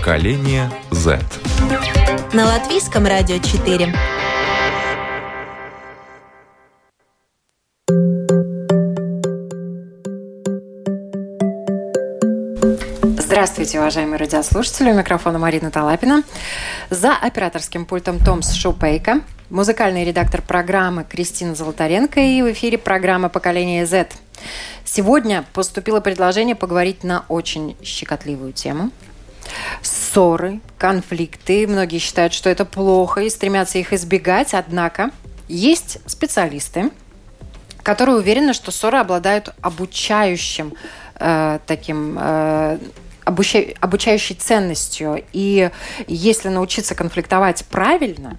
[0.00, 1.20] Поколение Z.
[2.32, 3.94] На латвийском радио 4.
[13.18, 14.90] Здравствуйте, уважаемые радиослушатели.
[14.90, 16.22] У микрофона Марина Талапина.
[16.88, 19.20] За операторским пультом Томс Шупейка,
[19.50, 24.08] музыкальный редактор программы Кристина Золотаренко и в эфире программа «Поколение Z».
[24.82, 28.90] Сегодня поступило предложение поговорить на очень щекотливую тему.
[29.82, 31.66] Ссоры, конфликты.
[31.66, 34.54] Многие считают, что это плохо и стремятся их избегать.
[34.54, 35.10] Однако
[35.48, 36.90] есть специалисты,
[37.82, 40.74] которые уверены, что ссоры обладают обучающим
[41.16, 42.78] э, таким э,
[43.24, 43.64] обуча...
[43.80, 45.24] обучающей ценностью.
[45.32, 45.70] И
[46.06, 48.36] если научиться конфликтовать правильно,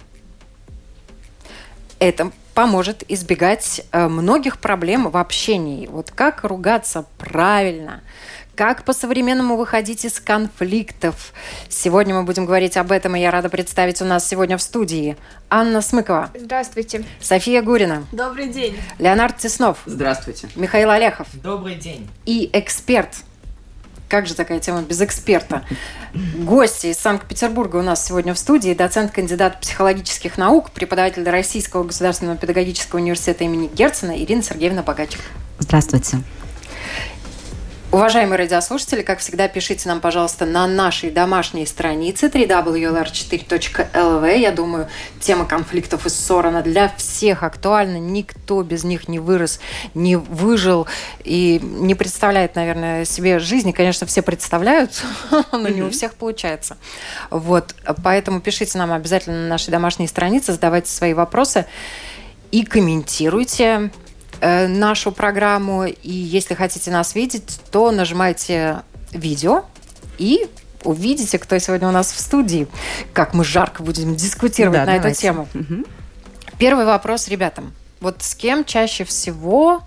[1.98, 5.86] это поможет избегать э, многих проблем в общении.
[5.86, 8.02] Вот как ругаться правильно,
[8.62, 11.32] как по-современному выходить из конфликтов.
[11.68, 15.16] Сегодня мы будем говорить об этом, и я рада представить у нас сегодня в студии
[15.50, 16.30] Анна Смыкова.
[16.32, 17.04] Здравствуйте.
[17.20, 18.06] София Гурина.
[18.12, 18.78] Добрый день.
[19.00, 19.78] Леонард Теснов.
[19.84, 20.48] Здравствуйте.
[20.54, 21.26] Михаил Олехов.
[21.42, 22.08] Добрый день.
[22.24, 23.08] И эксперт
[24.08, 25.64] как же такая тема без эксперта?
[26.36, 28.74] Гости из Санкт-Петербурга у нас сегодня в студии.
[28.74, 35.20] Доцент, кандидат психологических наук, преподаватель Российского государственного педагогического университета имени Герцена Ирина Сергеевна Богачик.
[35.58, 36.18] Здравствуйте.
[37.92, 44.38] Уважаемые радиослушатели, как всегда, пишите нам, пожалуйста, на нашей домашней странице www.lr4.lv.
[44.38, 44.88] Я думаю,
[45.20, 47.98] тема конфликтов и ссор, она для всех актуальна.
[47.98, 49.60] Никто без них не вырос,
[49.92, 50.86] не выжил
[51.22, 53.72] и не представляет, наверное, себе жизни.
[53.72, 55.04] Конечно, все представляют,
[55.52, 56.78] но не у всех получается.
[57.28, 61.66] Вот, поэтому пишите нам обязательно на нашей домашней странице, задавайте свои вопросы
[62.52, 63.90] и комментируйте
[64.42, 65.84] нашу программу.
[65.86, 68.82] И если хотите нас видеть, то нажимайте
[69.12, 69.64] видео
[70.18, 70.48] и
[70.84, 72.66] увидите, кто сегодня у нас в студии.
[73.12, 75.08] Как мы жарко будем дискутировать да, на давайте.
[75.08, 75.48] эту тему.
[75.54, 75.84] Угу.
[76.58, 77.72] Первый вопрос ребятам.
[78.00, 79.82] Вот с кем чаще всего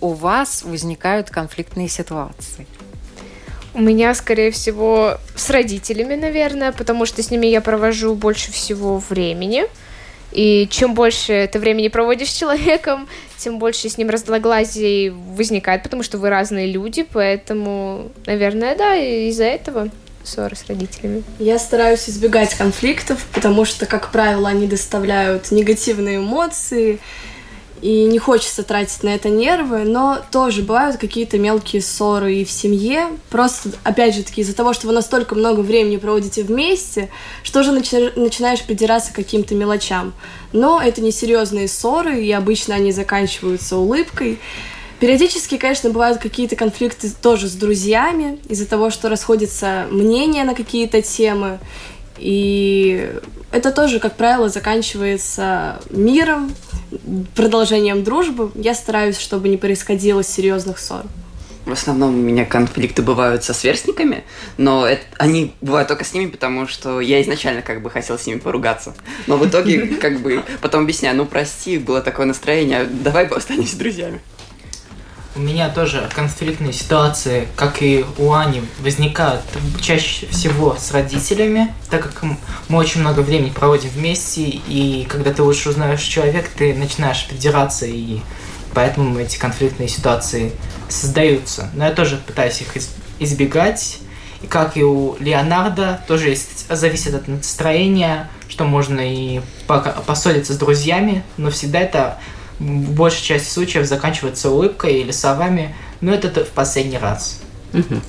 [0.00, 2.66] у вас возникают конфликтные ситуации?
[3.74, 8.98] У меня, скорее всего, с родителями, наверное, потому что с ними я провожу больше всего
[8.98, 9.66] времени.
[10.32, 16.02] И чем больше ты времени проводишь с человеком, тем больше с ним разногласий возникает, потому
[16.02, 19.88] что вы разные люди, поэтому, наверное, да, из-за этого
[20.24, 21.22] ссоры с родителями.
[21.38, 26.98] Я стараюсь избегать конфликтов, потому что, как правило, они доставляют негативные эмоции,
[27.80, 32.50] и не хочется тратить на это нервы, но тоже бывают какие-то мелкие ссоры и в
[32.50, 33.08] семье.
[33.30, 37.10] Просто, опять же таки, из-за того, что вы настолько много времени проводите вместе,
[37.42, 40.12] что же начи- начинаешь придираться к каким-то мелочам.
[40.52, 44.38] Но это не серьезные ссоры, и обычно они заканчиваются улыбкой.
[45.00, 51.02] Периодически, конечно, бывают какие-то конфликты тоже с друзьями из-за того, что расходятся мнения на какие-то
[51.02, 51.60] темы.
[52.18, 53.12] И
[53.52, 56.52] это тоже, как правило, заканчивается миром,
[57.34, 58.50] продолжением дружбы.
[58.54, 61.04] Я стараюсь, чтобы не происходило серьезных ссор.
[61.68, 64.24] В основном у меня конфликты бывают со сверстниками,
[64.56, 68.26] но это, они бывают только с ними, потому что я изначально как бы хотел с
[68.26, 68.94] ними поругаться.
[69.26, 74.20] Но в итоге как бы потом объясняю, ну прости, было такое настроение, давай останемся друзьями.
[75.36, 79.42] У меня тоже конфликтные ситуации, как и у Ани, возникают
[79.80, 82.22] чаще всего с родителями, так как
[82.68, 87.86] мы очень много времени проводим вместе, и когда ты лучше узнаешь человека, ты начинаешь придираться,
[87.86, 88.20] и
[88.74, 90.52] поэтому эти конфликтные ситуации
[90.88, 91.70] создаются.
[91.74, 92.68] Но я тоже пытаюсь их
[93.18, 93.98] избегать.
[94.42, 99.40] И как и у Леонардо, тоже есть, зависит от настроения, что можно и
[100.06, 102.18] поссориться с друзьями, но всегда это
[102.58, 107.40] в большей части случаев заканчивается улыбкой или словами, но это в последний раз.
[107.72, 108.00] Угу.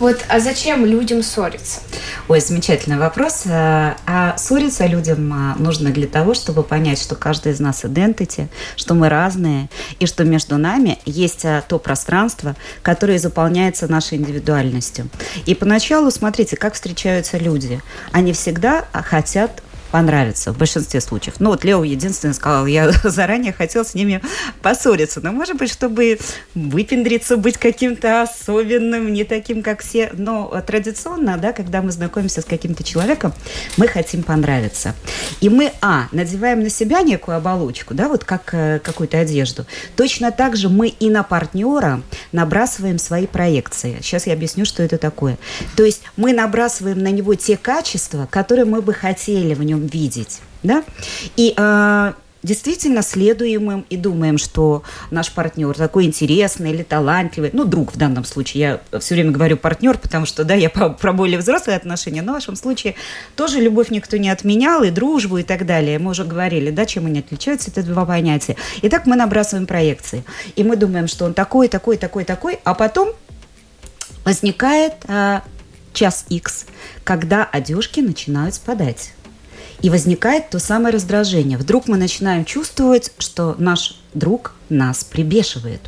[0.00, 1.80] Вот, а зачем людям ссориться?
[2.28, 3.44] Ой, замечательный вопрос.
[3.46, 8.48] А, а ссориться людям а, нужно для того, чтобы понять, что каждый из нас идентити,
[8.76, 9.68] что мы разные,
[10.00, 15.08] и что между нами есть а, то пространство, которое заполняется нашей индивидуальностью.
[15.46, 17.80] И поначалу, смотрите, как встречаются люди.
[18.10, 19.62] Они всегда хотят
[19.94, 21.36] понравиться в большинстве случаев.
[21.38, 24.20] Ну, вот Лео единственное сказал, я заранее хотел с ними
[24.60, 25.20] поссориться.
[25.20, 26.18] Но, может быть, чтобы
[26.56, 30.10] выпендриться, быть каким-то особенным, не таким, как все.
[30.14, 33.32] Но традиционно, да, когда мы знакомимся с каким-то человеком,
[33.76, 34.96] мы хотим понравиться.
[35.40, 39.64] И мы, а, надеваем на себя некую оболочку, да, вот как э, какую-то одежду.
[39.94, 42.02] Точно так же мы и на партнера
[42.32, 43.98] набрасываем свои проекции.
[44.02, 45.38] Сейчас я объясню, что это такое.
[45.76, 50.40] То есть мы набрасываем на него те качества, которые мы бы хотели в нем видеть.
[50.62, 50.84] Да?
[51.36, 52.12] И э,
[52.44, 57.96] действительно следуем им и думаем, что наш партнер такой интересный или талантливый, ну, друг в
[57.96, 62.22] данном случае, я все время говорю партнер, потому что, да, я про, более взрослые отношения,
[62.22, 62.94] но в вашем случае
[63.34, 65.98] тоже любовь никто не отменял, и дружбу, и так далее.
[65.98, 68.56] Мы уже говорили, да, чем они отличаются, это два понятия.
[68.82, 70.22] Итак, мы набрасываем проекции,
[70.54, 73.12] и мы думаем, что он такой, такой, такой, такой, а потом
[74.24, 75.42] возникает а,
[75.92, 76.66] час X,
[77.04, 79.12] когда одежки начинают спадать.
[79.84, 81.58] И возникает то самое раздражение.
[81.58, 85.82] Вдруг мы начинаем чувствовать, что наш друг нас прибешивает.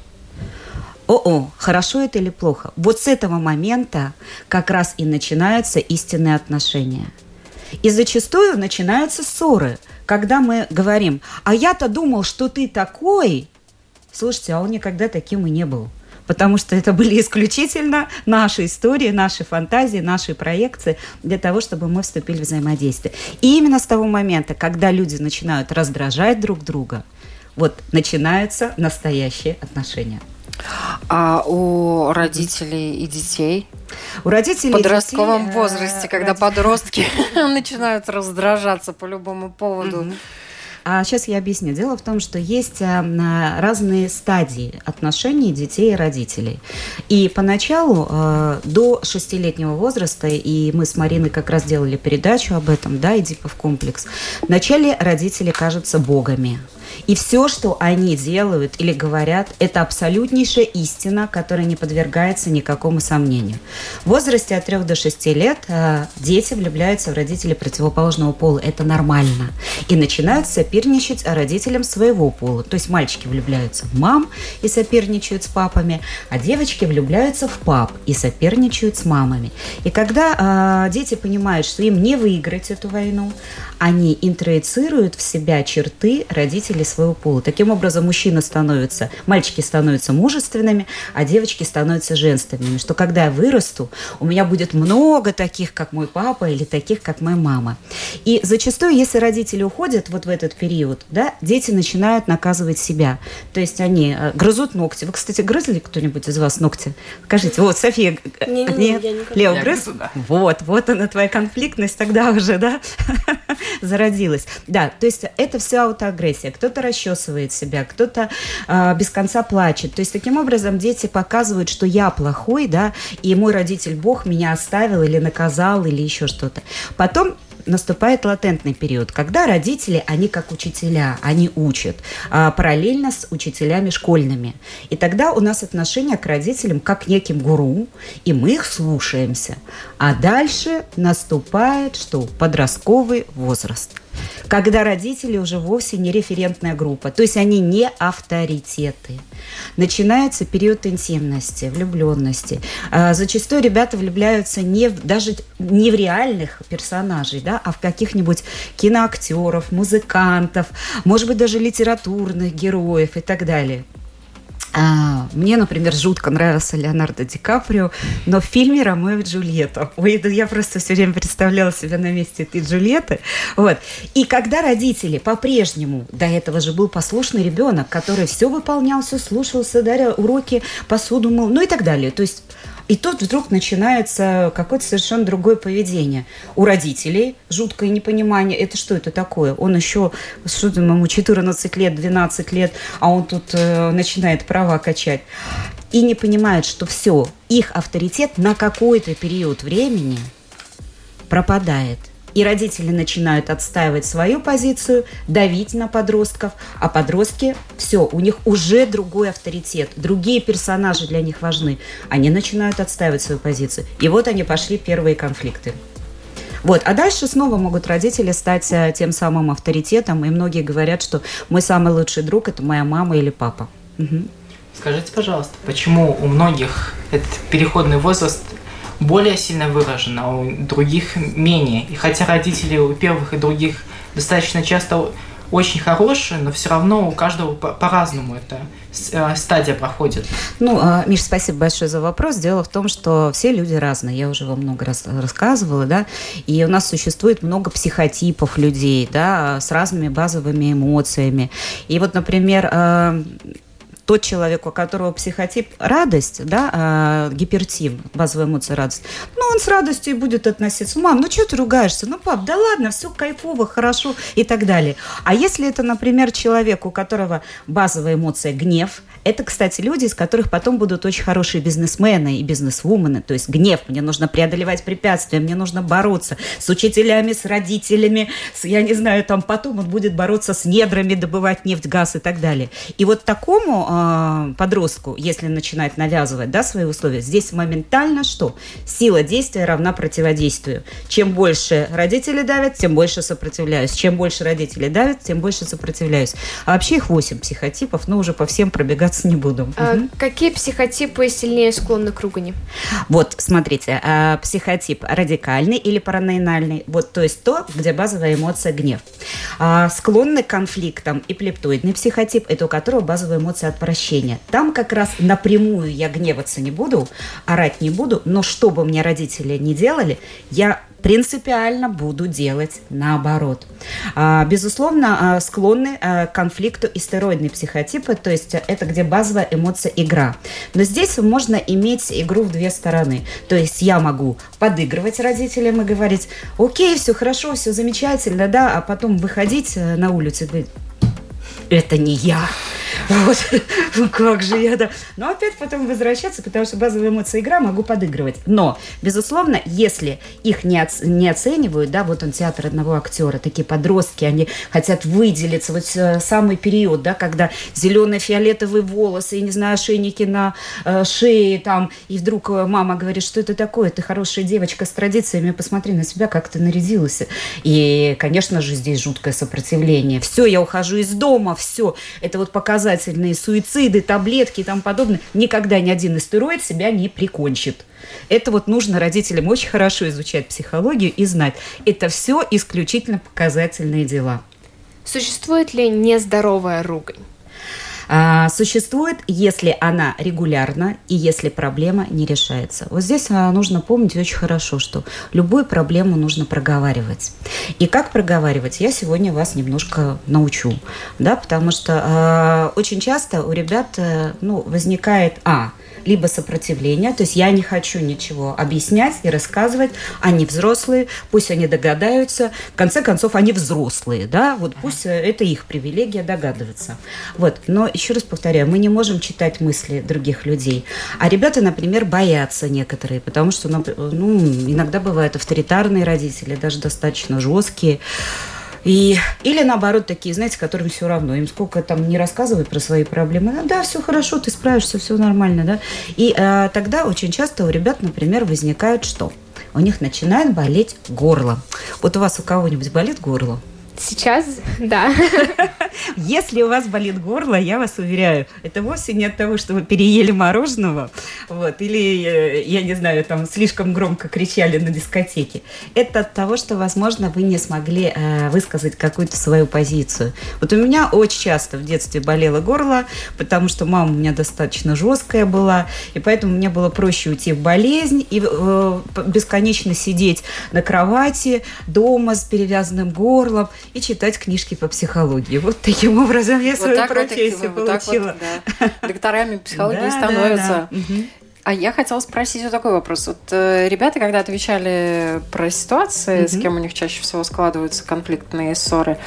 [1.06, 2.74] О-о, хорошо это или плохо?
[2.76, 4.12] Вот с этого момента
[4.48, 7.06] как раз и начинаются истинные отношения.
[7.82, 13.48] И зачастую начинаются ссоры, когда мы говорим, а я-то думал, что ты такой.
[14.12, 15.88] Слушайте, а он никогда таким и не был
[16.26, 22.02] потому что это были исключительно наши истории, наши фантазии, наши проекции для того, чтобы мы
[22.02, 23.14] вступили в взаимодействие.
[23.40, 27.04] И именно с того момента, когда люди начинают раздражать друг друга,
[27.56, 30.20] вот начинаются настоящие отношения.
[31.08, 33.68] А у родителей и детей?
[34.24, 36.40] У родителей в подростковом детей, э, возрасте, когда роди...
[36.40, 40.12] подростки начинают раздражаться по любому поводу.
[40.88, 41.72] А сейчас я объясню.
[41.72, 46.60] Дело в том, что есть э, разные стадии отношений детей и родителей.
[47.08, 52.70] И поначалу, э, до шестилетнего возраста, и мы с Мариной как раз делали передачу об
[52.70, 54.06] этом, да, Эдипов комплекс,
[54.42, 56.60] вначале родители кажутся богами.
[57.06, 63.58] И все, что они делают или говорят, это абсолютнейшая истина, которая не подвергается никакому сомнению.
[64.04, 68.58] В возрасте от 3 до 6 лет э, дети влюбляются в родителей противоположного пола.
[68.58, 69.52] Это нормально.
[69.88, 72.62] И начинают соперничать родителям своего пола.
[72.62, 74.28] То есть мальчики влюбляются в мам
[74.62, 79.52] и соперничают с папами, а девочки влюбляются в пап и соперничают с мамами.
[79.84, 83.32] И когда э, дети понимают, что им не выиграть эту войну,
[83.78, 87.42] они интроицируют в себя черты родителей своего пола.
[87.42, 92.78] Таким образом, мужчина становится, мальчики становятся мужественными, а девочки становятся женственными.
[92.78, 93.90] Что когда я вырасту,
[94.20, 97.76] у меня будет много таких, как мой папа, или таких, как моя мама.
[98.24, 103.18] И зачастую, если родители уходят вот в этот период, да, дети начинают наказывать себя.
[103.52, 105.04] То есть они э, грызут ногти.
[105.04, 106.92] Вы, кстати, грызли кто-нибудь из вас ногти?
[107.24, 109.02] Скажите, вот, София, не, не, нет?
[109.02, 109.84] Не, Лео грыз?
[109.86, 110.10] Да.
[110.14, 112.80] Вот, вот она твоя конфликтность тогда уже, да,
[113.82, 114.46] зародилась.
[114.66, 116.50] Да, то есть это все аутоагрессия.
[116.50, 118.30] Кто-то кто-то расчесывает себя, кто-то
[118.68, 119.94] э, без конца плачет.
[119.94, 122.92] То есть таким образом дети показывают, что я плохой, да,
[123.22, 126.62] и мой родитель Бог меня оставил или наказал или еще что-то.
[126.96, 127.36] Потом
[127.66, 131.96] наступает латентный период, когда родители, они как учителя, они учат
[132.30, 134.54] а, параллельно с учителями школьными.
[134.88, 137.86] И тогда у нас отношение к родителям как к неким гуру,
[138.24, 139.56] и мы их слушаемся.
[139.98, 142.22] А дальше наступает что?
[142.38, 143.90] Подростковый возраст–
[144.48, 149.18] когда родители уже вовсе не референтная группа, то есть они не авторитеты.
[149.76, 152.60] Начинается период интимности, влюбленности.
[152.90, 158.44] А, зачастую ребята влюбляются не в, даже не в реальных персонажей, да, а в каких-нибудь
[158.76, 160.66] киноактеров, музыкантов,
[161.04, 163.84] может быть, даже литературных героев и так далее.
[164.78, 167.90] А, мне, например, жутко нравился Леонардо Ди Каприо,
[168.26, 169.90] но в фильме «Ромео и Джульетта».
[169.96, 173.20] Ой, я просто все время представляла себя на месте этой Джульетты.
[173.56, 173.78] Вот.
[174.12, 179.82] И когда родители по-прежнему, до этого же был послушный ребенок, который все выполнял, все слушался,
[179.82, 182.10] дарил уроки, посуду мыл, ну и так далее.
[182.10, 182.42] То есть
[182.88, 186.24] и тут вдруг начинается какое-то совершенно другое поведение.
[186.54, 188.58] У родителей жуткое непонимание.
[188.58, 189.54] Это что это такое?
[189.54, 190.12] Он еще,
[190.44, 195.22] что там, ему 14 лет, 12 лет, а он тут э, начинает права качать.
[195.90, 200.18] И не понимает, что все, их авторитет на какой-то период времени
[201.28, 201.98] пропадает–
[202.36, 208.84] и родители начинают отстаивать свою позицию, давить на подростков, а подростки, все, у них уже
[208.84, 211.78] другой авторитет, другие персонажи для них важны.
[212.10, 213.86] Они начинают отстаивать свою позицию.
[214.00, 215.72] И вот они пошли первые конфликты.
[216.62, 216.82] Вот.
[216.84, 221.62] А дальше снова могут родители стать э, тем самым авторитетом, и многие говорят, что мой
[221.62, 223.66] самый лучший друг– это моя мама или папа.
[223.98, 224.24] Угу.
[224.78, 228.42] Скажите, пожалуйста, почему у многих этот переходный возраст
[229.00, 231.84] более сильно выражено, а у других менее.
[231.86, 233.84] И хотя родители у первых и других
[234.14, 235.10] достаточно часто
[235.50, 238.58] очень хорошие, но все равно у каждого по-разному это
[239.12, 240.26] э, стадия проходит.
[240.58, 242.36] Ну, а, Миш, спасибо большое за вопрос.
[242.36, 244.18] Дело в том, что все люди разные.
[244.18, 246.06] Я уже вам много раз рассказывала, да,
[246.46, 251.50] и у нас существует много психотипов людей, да, с разными базовыми эмоциями.
[251.88, 253.22] И вот, например, э,
[254.06, 259.02] тот человек, у которого психотип радость, да, э, гипертим, базовая эмоция радость,
[259.36, 260.98] ну, он с радостью и будет относиться.
[261.00, 262.06] Мам, ну что ты ругаешься?
[262.06, 264.94] Ну, пап, да ладно, все кайфово, хорошо и так далее.
[265.24, 270.50] А если это, например, человек, у которого базовая эмоция гнев, это, кстати, люди, из которых
[270.50, 273.22] потом будут очень хорошие бизнесмены и бизнесвумены.
[273.22, 278.64] То есть гнев, мне нужно преодолевать препятствия, мне нужно бороться с учителями, с родителями, с,
[278.64, 282.40] я не знаю, там потом он будет бороться с недрами, добывать нефть, газ и так
[282.40, 282.70] далее.
[282.98, 288.56] И вот такому э, подростку, если начинать навязывать да, свои условия, здесь моментально что?
[288.84, 290.82] Сила действия равна противодействию.
[291.08, 293.92] Чем больше родители давят, тем больше сопротивляюсь.
[293.92, 296.34] Чем больше родители давят, тем больше сопротивляюсь.
[296.64, 299.72] А вообще их 8 психотипов, но уже по всем пробегаться не буду.
[299.76, 300.08] А угу.
[300.18, 302.54] Какие психотипы сильнее склонны к ругани?
[303.08, 309.00] Вот, смотрите, а, психотип радикальный или параноидальный, вот, то есть то, где базовая эмоция гнев.
[309.58, 314.38] А, склонны к конфликтам и плептоидный психотип, это у которого базовая эмоция отвращения.
[314.50, 317.08] Там как раз напрямую я гневаться не буду,
[317.46, 320.18] орать не буду, но что бы мне родители не делали,
[320.50, 323.64] я принципиально буду делать наоборот.
[324.16, 329.92] А, безусловно, а, склонны а, к конфликту истероидные психотипы, то есть это где базовая эмоция
[329.94, 330.34] игра.
[330.74, 333.24] Но здесь можно иметь игру в две стороны.
[333.48, 336.28] То есть я могу подыгрывать родителям и говорить,
[336.58, 340.68] окей, все хорошо, все замечательно, да, а потом выходить э, на улицу и говорить,
[341.70, 342.48] это не я.
[343.08, 343.36] Вот,
[343.96, 344.90] ну как же я, да.
[345.16, 348.36] Но опять потом возвращаться, потому что базовая эмоция игра, могу подыгрывать.
[348.46, 353.64] Но, безусловно, если их не, оц- не оценивают, да, вот он театр одного актера, такие
[353.64, 359.50] подростки, они хотят выделиться, вот э, самый период, да, когда зеленые фиолетовые волосы, я не
[359.50, 360.54] знаю, ошейники на
[360.84, 364.90] э, шее там, и вдруг э, мама говорит, что это такое, ты хорошая девочка с
[364.90, 367.22] традициями, посмотри на себя, как ты нарядилась.
[367.62, 370.20] И, конечно же, здесь жуткое сопротивление.
[370.20, 371.94] Все, я ухожу из дома, все.
[372.20, 375.20] Это вот показательные суициды, таблетки и тому подобное.
[375.34, 377.84] Никогда ни один истероид себя не прикончит.
[378.28, 381.54] Это вот нужно родителям очень хорошо изучать психологию и знать.
[381.84, 384.42] Это все исключительно показательные дела.
[385.04, 387.16] Существует ли нездоровая ругань?
[388.08, 392.86] А, существует, если она регулярна и если проблема не решается.
[392.90, 397.32] Вот здесь а, нужно помнить очень хорошо, что любую проблему нужно проговаривать.
[397.78, 400.74] И как проговаривать, я сегодня вас немножко научу,
[401.18, 405.72] да, потому что а, очень часто у ребят э, ну, возникает, а,
[406.06, 411.66] либо сопротивление, то есть я не хочу ничего объяснять и рассказывать, они взрослые, пусть они
[411.66, 416.96] догадаются, в конце концов они взрослые, да, вот пусть э, это их привилегия догадываться.
[417.36, 420.84] Вот, но еще раз повторяю, мы не можем читать мысли других людей,
[421.18, 428.00] а ребята, например, боятся некоторые, потому что, ну, иногда бывают авторитарные родители, даже достаточно жесткие,
[428.86, 431.34] и, или наоборот, такие, знаете, которым все равно.
[431.34, 433.50] Им сколько там не рассказывают про свои проблемы.
[433.50, 435.80] Ну, да, все хорошо, ты справишься, все нормально, да.
[436.16, 439.32] И э, тогда очень часто у ребят, например, возникает что?
[439.74, 441.58] У них начинает болеть горло.
[442.00, 443.58] Вот у вас у кого-нибудь болит горло?
[443.98, 444.46] Сейчас,
[444.78, 445.12] да.
[446.16, 449.82] Если у вас болит горло, я вас уверяю, это вовсе не от того, что вы
[449.82, 451.10] переели мороженого,
[451.48, 455.62] вот, или, э, я не знаю, там слишком громко кричали на дискотеке.
[455.94, 460.32] Это от того, что, возможно, вы не смогли э, высказать какую-то свою позицию.
[460.60, 463.04] Вот у меня очень часто в детстве болело горло,
[463.38, 467.60] потому что мама у меня достаточно жесткая была, и поэтому мне было проще уйти в
[467.60, 474.88] болезнь и э, бесконечно сидеть на кровати дома с перевязанным горлом и читать книжки по
[474.88, 475.58] психологии.
[475.58, 478.36] Вот таким образом я вот свою так профессию вот, получила.
[478.78, 479.08] Вот, да.
[479.08, 480.88] Докторами психологии становятся.
[481.64, 483.26] А я хотела спросить вот такой вопрос.
[483.26, 486.48] Вот э, ребята, когда отвечали про ситуации, mm-hmm.
[486.48, 489.18] с кем у них чаще всего складываются конфликтные ссоры,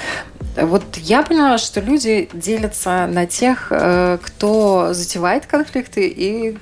[0.55, 6.57] вот я поняла, что люди делятся на тех, э, кто затевает конфликты и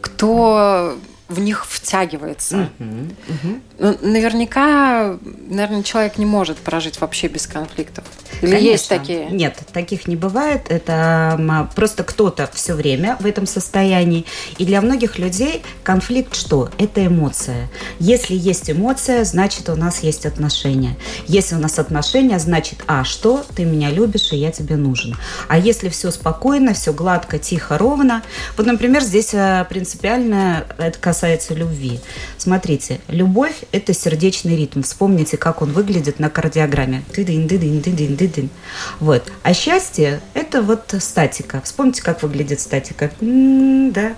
[0.00, 0.98] кто
[1.28, 2.68] в них втягивается.
[2.78, 3.60] Uh-huh, uh-huh.
[3.76, 8.04] Ну, наверняка, наверное, человек не может прожить вообще без конфликтов.
[8.40, 8.70] Или Конечно.
[8.70, 9.26] есть такие?
[9.30, 10.62] Нет, таких не бывает.
[10.68, 14.26] Это просто кто-то все время в этом состоянии.
[14.58, 16.70] И для многих людей конфликт что?
[16.78, 17.68] Это эмоция.
[17.98, 20.96] Если есть эмоция, значит у нас есть отношения.
[21.26, 23.44] Если у нас отношения, значит, а что?
[23.56, 25.16] Ты меня любишь, и я тебе нужен.
[25.48, 28.22] А если все спокойно, все гладко, тихо, ровно.
[28.56, 32.00] Вот, например, здесь э, принципиально это касается любви.
[32.44, 34.82] Смотрите, любовь– это сердечный ритм.
[34.82, 37.02] Вспомните, как он выглядит на кардиограмме.
[37.10, 38.50] Ты-дын.
[39.00, 39.32] Вот.
[39.42, 41.62] А счастье– это вот статика.
[41.64, 43.10] Вспомните, как выглядит статика.
[43.22, 44.14] М, Да.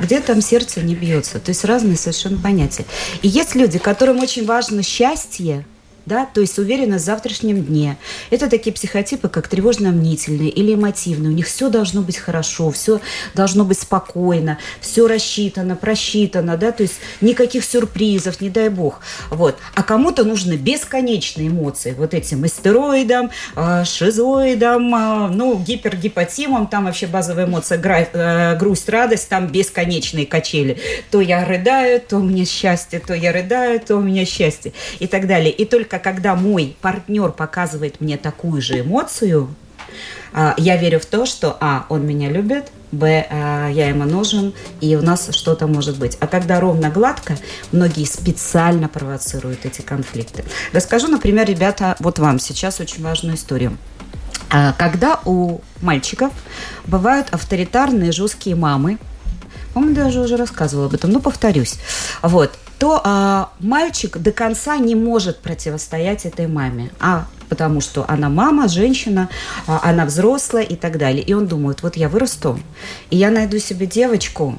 [0.00, 1.40] Где там сердце не бьется.
[1.40, 2.84] То есть разные совершенно понятия.
[3.22, 5.66] И есть люди, которым очень важно счастье,
[6.08, 7.98] да, то есть уверенность в завтрашнем дне.
[8.30, 11.30] Это такие психотипы, как тревожно-мнительные или эмотивные.
[11.30, 13.00] У них все должно быть хорошо, все
[13.34, 19.00] должно быть спокойно, все рассчитано, просчитано, да, то есть никаких сюрпризов, не дай бог.
[19.30, 19.58] Вот.
[19.74, 27.06] А кому-то нужны бесконечные эмоции, вот этим истероидам, э, шизоидам, э, ну, гипергипотимам, там вообще
[27.06, 30.78] базовая эмоция э, грусть, радость, там бесконечные качели.
[31.10, 35.06] То я рыдаю, то у меня счастье, то я рыдаю, то у меня счастье и
[35.06, 35.50] так далее.
[35.50, 39.54] И только когда мой партнер показывает мне такую же эмоцию,
[40.32, 44.54] а, я верю в то, что А, он меня любит, Б, а, я ему нужен,
[44.80, 46.16] и у нас что-то может быть.
[46.20, 47.36] А когда ровно гладко,
[47.72, 50.44] многие специально провоцируют эти конфликты.
[50.72, 53.76] Расскажу, например, ребята, вот вам сейчас очень важную историю.
[54.50, 56.32] А, Когда у мальчиков
[56.86, 58.98] бывают авторитарные жесткие мамы,
[59.78, 61.76] по-моему, даже уже рассказывала об этом, но повторюсь.
[62.22, 66.90] Вот то а, мальчик до конца не может противостоять этой маме.
[67.00, 69.28] А потому что она мама, женщина,
[69.66, 71.22] а, она взрослая и так далее.
[71.22, 72.58] И он думает, вот я вырасту,
[73.10, 74.58] и я найду себе девочку,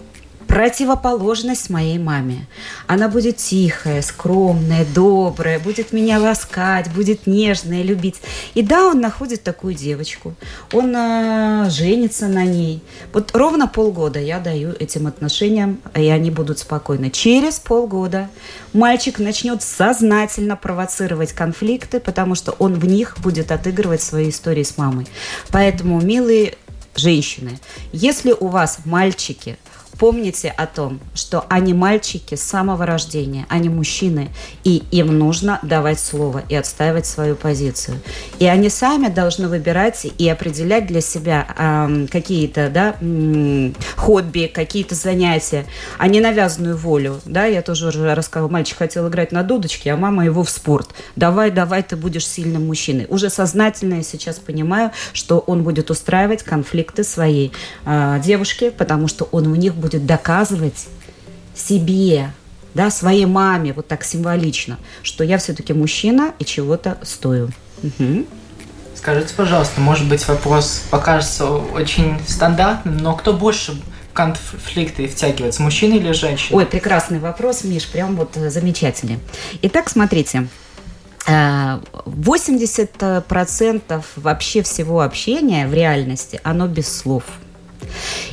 [0.50, 2.48] противоположность моей маме.
[2.88, 8.16] Она будет тихая, скромная, добрая, будет меня ласкать, будет нежная, любить.
[8.56, 10.34] И да, он находит такую девочку,
[10.74, 12.82] он э, женится на ней.
[13.14, 17.12] Вот ровно полгода я даю этим отношениям, и они будут спокойны.
[17.12, 18.28] Через полгода
[18.74, 24.80] мальчик начнет сознательно провоцировать конфликты, потому что он в них будет отыгрывать свои истории с
[24.80, 25.06] мамой.
[25.52, 26.56] Поэтому, милые
[26.96, 27.60] женщины,
[27.92, 29.60] если у вас мальчики
[30.00, 34.30] помните о том, что они мальчики с самого рождения, они мужчины,
[34.64, 38.00] и им нужно давать слово и отстаивать свою позицию.
[38.40, 44.96] И они сами должны выбирать и определять для себя эм, какие-то да, м, хобби, какие-то
[44.96, 45.66] занятия,
[45.98, 47.20] а не навязанную волю.
[47.26, 50.90] Да, я тоже уже рассказывала, мальчик хотел играть на дудочке, а мама его в спорт.
[51.18, 53.06] Давай, давай, ты будешь сильным мужчиной.
[53.10, 57.52] Уже сознательно я сейчас понимаю, что он будет устраивать конфликты своей
[57.86, 60.88] э, девушке, потому что он у них будет доказывать
[61.56, 62.32] себе,
[62.74, 67.50] да, своей маме, вот так символично, что я все-таки мужчина и чего-то стою.
[67.82, 68.26] Мгм.
[68.96, 76.12] Скажите, пожалуйста, может быть, вопрос покажется очень стандартным, но кто больше конфликты втягивается, мужчина или
[76.12, 76.58] женщина?
[76.58, 79.20] Ой, прекрасный вопрос, Миш, прям вот э, замечательный.
[79.62, 80.48] Итак, смотрите.
[81.28, 87.24] э, 80% вообще всего общения в реальности, оно без слов.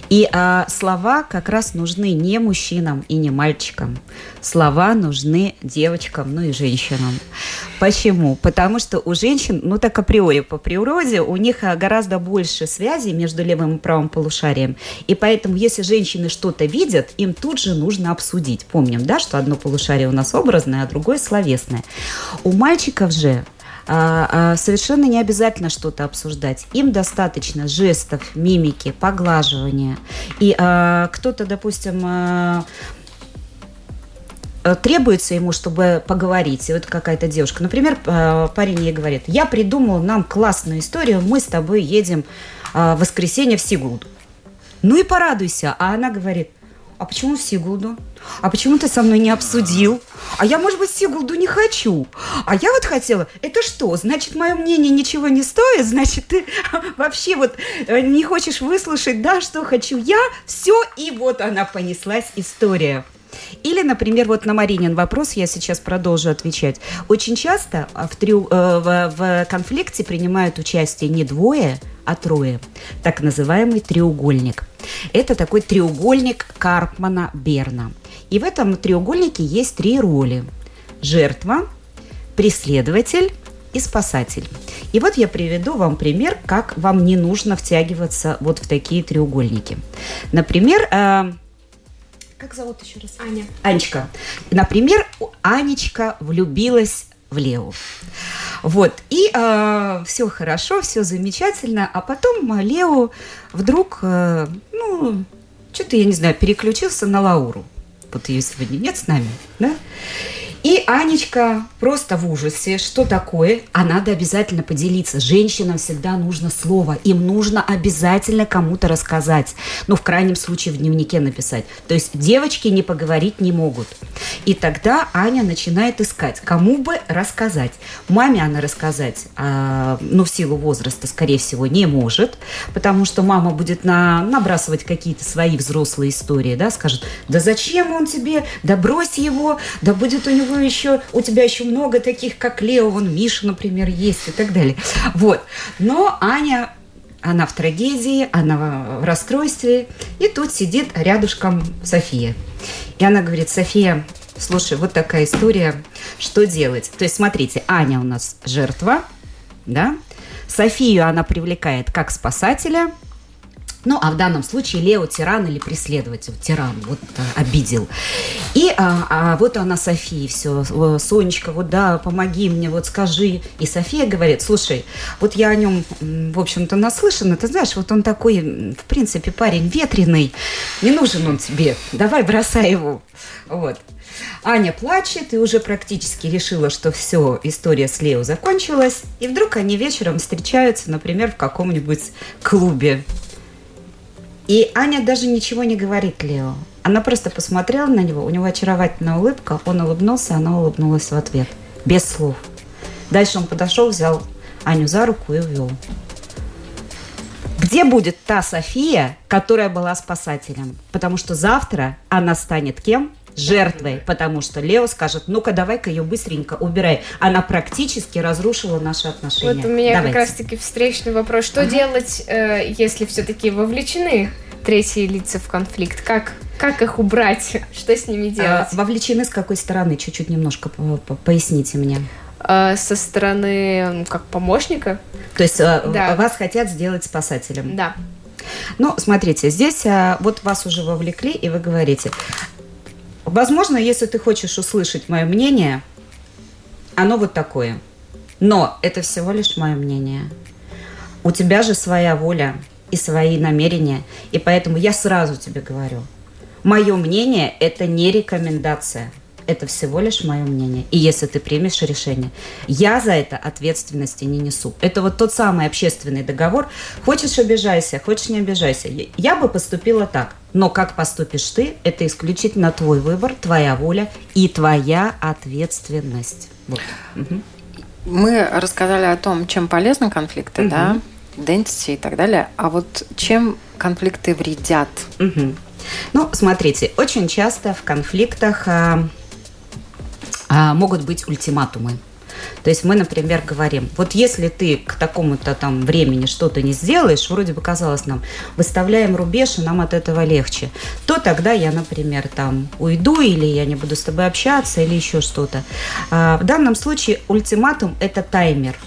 [0.09, 3.99] И а, слова как раз нужны не мужчинам и не мальчикам.
[4.40, 7.19] Слова нужны девочкам, ну и женщинам.
[7.81, 8.37] Почему?
[8.37, 13.12] Потому что у женщин, ну так априори по природе, у них а, гораздо больше связей
[13.12, 14.77] между левым и правым полушарием.
[15.07, 18.66] И поэтому, если женщины что-то видят, им тут же нужно обсудить.
[18.66, 21.83] Помним, да, что одно полушарие у нас образное, а другое словесное.
[22.45, 23.45] У мальчиков же
[23.87, 26.66] совершенно не обязательно что-то обсуждать.
[26.72, 29.96] Им достаточно жестов, мимики, поглаживания.
[30.40, 32.64] И а, кто-то, допустим, а,
[34.83, 36.68] требуется ему, чтобы поговорить.
[36.68, 41.44] И вот какая-то девушка, например, парень ей говорит, я придумал нам классную историю, мы с
[41.44, 42.25] тобой едем
[42.75, 44.09] в воскресенье в Сигулду.
[44.83, 45.75] Ну и порадуйся.
[45.79, 46.51] А она говорит,
[46.99, 47.97] а почему Сигулду?
[48.41, 50.01] А почему ты со мной не обсудил?
[50.39, 52.07] А я, может быть, Сигулду не хочу.
[52.45, 53.97] А я вот хотела, это что?
[53.97, 55.87] Значит, мое мнение ничего не стоит?
[55.87, 56.47] Значит, ты
[56.97, 57.55] вообще вот
[57.87, 60.19] э, не хочешь выслушать, да, что хочу я?
[60.47, 63.05] Все, и вот она понеслась история.
[63.62, 66.77] Или, например, вот на Маринин вопрос я сейчас продолжу отвечать.
[67.09, 72.61] Очень часто в, трю- э, в- в конфликте принимают участие не двое, а трое.
[73.03, 74.64] Так называемый треугольник.
[75.12, 77.90] Это такой треугольник Карпмана Берна.
[78.31, 80.44] И в этом треугольнике есть три роли.
[81.03, 81.66] Жертва,
[82.37, 83.33] преследователь
[83.72, 84.49] и спасатель.
[84.92, 89.77] И вот я приведу вам пример, как вам не нужно втягиваться вот в такие треугольники.
[90.33, 91.33] Например, э,
[92.38, 93.14] как зовут еще раз?
[93.18, 93.46] Аня.
[93.62, 94.09] Анечка.
[94.51, 95.07] Например,
[95.42, 97.72] Анечка влюбилась в Лео.
[98.62, 103.11] Вот, и э, все хорошо, все замечательно, а потом Лео
[103.53, 105.25] вдруг, э, ну,
[105.72, 107.64] что-то, я не знаю, переключился на Лауру.
[108.12, 109.75] Вот ее сегодня нет с нами, да?
[110.66, 115.20] И Анечка просто в ужасе, что такое, а надо обязательно поделиться.
[115.20, 119.55] Женщинам всегда нужно слово, им нужно обязательно кому-то рассказать.
[119.87, 121.66] Ну, в крайнем случае, в дневнике написать.
[121.87, 123.87] То есть девочки не поговорить не могут.
[124.44, 127.70] И тогда Аня начинает искать, кому бы рассказать.
[128.09, 132.38] Маме она рассказать, а, ну, в силу возраста, скорее всего, не может,
[132.74, 138.07] потому что мама будет на, набрасывать какие-то свои взрослые истории, да, скажет, да зачем он
[138.07, 142.62] тебе, да брось его, да будет у него еще, у тебя еще много таких, как
[142.62, 144.77] Лео, вон Миша, например, есть и так далее.
[145.14, 145.40] Вот.
[145.79, 146.73] Но Аня
[147.23, 149.88] она в трагедии, она в расстройстве,
[150.19, 152.35] и тут сидит рядышком София.
[152.99, 154.05] И она говорит, София,
[154.37, 155.75] слушай, вот такая история,
[156.19, 156.90] что делать?
[156.97, 159.03] То есть, смотрите, Аня у нас жертва,
[159.64, 159.97] да,
[160.47, 162.92] Софию она привлекает как спасателя–
[163.87, 166.35] ну, а в данном случае Лео тиран или преследователь.
[166.42, 167.87] Тиран, вот а, обидел.
[168.55, 170.64] И а, а вот она Софии все.
[170.99, 173.42] Сонечка, вот да, помоги мне, вот скажи.
[173.61, 174.85] И София говорит, слушай,
[175.20, 177.37] вот я о нем, в общем-то, наслышана.
[177.37, 180.35] Ты знаешь, вот он такой, в принципе, парень ветреный.
[180.83, 181.77] Не нужен он тебе.
[181.92, 183.01] Давай бросай его.
[183.49, 183.79] Вот.
[184.42, 189.03] Аня плачет и уже практически решила, что все, история с Лео закончилась.
[189.20, 193.05] И вдруг они вечером встречаются, например, в каком-нибудь клубе.
[194.47, 196.55] И Аня даже ничего не говорит Лео.
[196.83, 201.49] Она просто посмотрела на него, у него очаровательная улыбка, он улыбнулся, она улыбнулась в ответ,
[201.85, 202.37] без слов.
[203.11, 204.23] Дальше он подошел, взял
[204.63, 205.71] Аню за руку и увел.
[207.59, 210.77] Где будет та София, которая была спасателем?
[210.93, 213.13] Потому что завтра она станет кем?
[213.37, 217.03] Жертвой, потому что Лео скажет, ну-ка давай-ка ее быстренько убирай.
[217.20, 219.55] Она практически разрушила наши отношения.
[219.55, 220.12] Вот у меня Давайте.
[220.12, 221.44] как раз-таки встречный вопрос.
[221.44, 221.70] Что ага.
[221.70, 224.31] делать, э, если все-таки вовлечены
[224.64, 226.03] третьи лица в конфликт?
[226.03, 227.62] Как, как их убрать?
[227.72, 228.68] Что с ними а, делать?
[228.72, 229.96] А, вовлечены с какой стороны?
[229.96, 230.70] Чуть-чуть немножко
[231.25, 231.99] поясните мне
[232.40, 234.99] а, со стороны как помощника.
[235.37, 236.16] То есть а, да.
[236.16, 237.77] вас хотят сделать спасателем?
[237.77, 237.94] Да.
[238.79, 239.85] Ну, смотрите, здесь
[240.20, 242.11] вот вас уже вовлекли, и вы говорите,
[243.27, 245.83] Возможно, если ты хочешь услышать мое мнение,
[246.95, 247.81] оно вот такое.
[248.39, 250.31] Но это всего лишь мое мнение.
[251.25, 252.55] У тебя же своя воля
[252.93, 254.03] и свои намерения.
[254.31, 256.03] И поэтому я сразу тебе говорю,
[256.62, 259.12] мое мнение– это не рекомендация–
[259.47, 260.85] это всего лишь мое мнение.
[260.91, 262.31] И если ты примешь решение,
[262.67, 264.75] я за это ответственности не несу.
[264.81, 266.69] Это вот тот самый общественный договор.
[267.05, 268.89] Хочешь обижайся, хочешь не обижайся.
[269.17, 270.35] Я бы поступила так.
[270.57, 276.49] Но как поступишь ты, это исключительно твой выбор, твоя воля и твоя ответственность.
[276.66, 276.81] Вот.
[277.14, 277.42] Угу.
[278.07, 280.71] Мы рассказали о том, чем полезны конфликты, угу.
[280.71, 280.99] да,
[281.37, 282.49] identity и так далее.
[282.57, 284.88] А вот чем конфликты вредят?
[285.21, 285.55] Угу.
[286.14, 289.07] Ну, смотрите, очень часто в конфликтах а,
[290.49, 291.99] а, могут быть ультиматумы.
[292.62, 297.31] То есть мы, например, говорим, вот если ты к такому-то там времени что-то не сделаешь,
[297.31, 298.23] вроде бы казалось нам,
[298.57, 300.71] выставляем рубеж, и нам от этого легче,
[301.07, 305.21] то тогда я, например, там уйду, или я не буду с тобой общаться, или еще
[305.21, 305.62] что-то.
[306.11, 308.77] А в данном случае ультиматум– это таймер–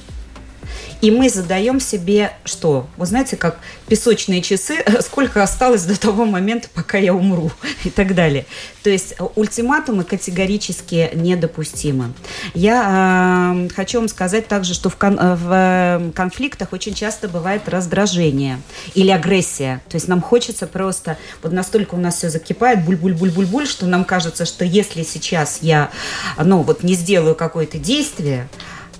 [1.01, 2.87] и мы задаем себе что?
[2.97, 7.51] Вы знаете, как песочные часы, сколько осталось до того момента, пока я умру
[7.83, 8.45] и так далее.
[8.83, 12.13] То есть э, ультиматумы категорически недопустимы.
[12.53, 17.29] Я э, хочу вам сказать также, что в, кон э, в э, конфликтах очень часто
[17.29, 18.59] бывает раздражение
[18.93, 19.81] или агрессия.
[19.89, 24.45] То есть нам хочется просто, вот настолько у нас все закипает, буль-буль-буль-буль-буль, что нам кажется,
[24.45, 25.91] что если сейчас я,
[26.43, 28.49] ну вот не сделаю какое-то действие,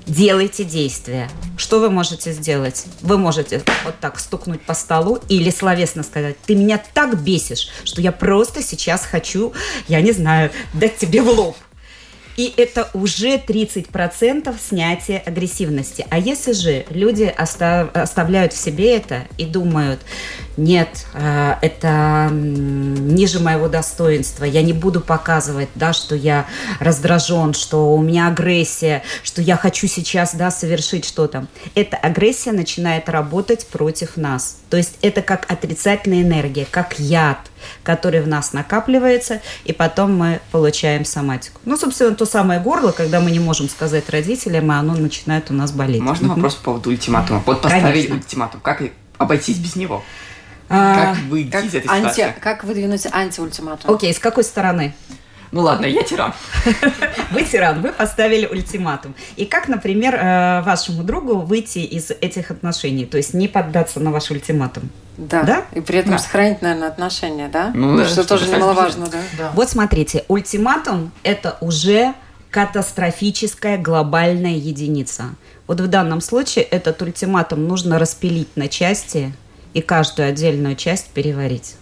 [0.10, 1.30] делайте действия.
[1.58, 2.86] Что вы можете сделать?
[3.02, 8.02] Вы можете вот так стукнуть по столу или словесно сказать, ты меня так бесишь, что
[8.02, 9.54] я просто сейчас хочу,
[9.88, 11.56] я не знаю, дать тебе в лоб.
[12.38, 16.08] И это уже 30% снятия агрессивности.
[16.10, 20.00] А если же люди остав, оставляют в себе это и думают,
[20.60, 26.46] нет, э, это ниже моего достоинства, я не буду показывать, да, что я
[26.80, 31.48] раздражен, что у меня агрессия, что я хочу сейчас, да, совершить что-то.
[31.76, 34.58] Эта агрессия начинает работать против нас.
[34.70, 37.40] То есть это как отрицательная энергия, как яд–
[37.84, 41.60] который в нас накапливается, и потом мы получаем соматику.
[41.66, 45.54] Ну, собственно, то самое горло, когда мы не можем сказать родителям, и оно начинает у
[45.54, 46.02] нас болеть.
[46.02, 47.42] Можно вопрос по поводу ультиматума?
[47.46, 48.16] Вот поставить Конечно.
[48.16, 48.84] ультиматум, как
[49.18, 50.04] обойтись без него?
[50.70, 52.36] А, как выйти как из этой анти, ситуации?
[52.40, 53.94] Как выдвинуть антиультиматум?
[53.94, 54.94] Окей, с какой стороны?
[55.52, 56.34] Ну ладно, я тиран.
[57.32, 59.16] Вы тиран, вы поставили ультиматум.
[59.36, 63.06] И как, например, э, вашему другу выйти из этих отношений?
[63.06, 64.90] То есть не поддаться на ваш ультиматум?
[65.18, 65.42] Да.
[65.44, 65.66] Да?
[65.74, 66.18] И при этом Да.
[66.20, 67.72] сохранить, наверное, отношения, да?
[67.74, 69.18] Ну да, Что что тоже немаловажно, да?
[69.38, 69.52] Да.
[69.56, 72.14] Вот смотрите, ультиматум– это уже
[72.52, 75.36] катастрофическая глобальная единица.
[75.68, 79.34] Вот в данном случае этот ультиматум нужно распилить на части
[79.74, 81.76] и каждую отдельную часть переварить.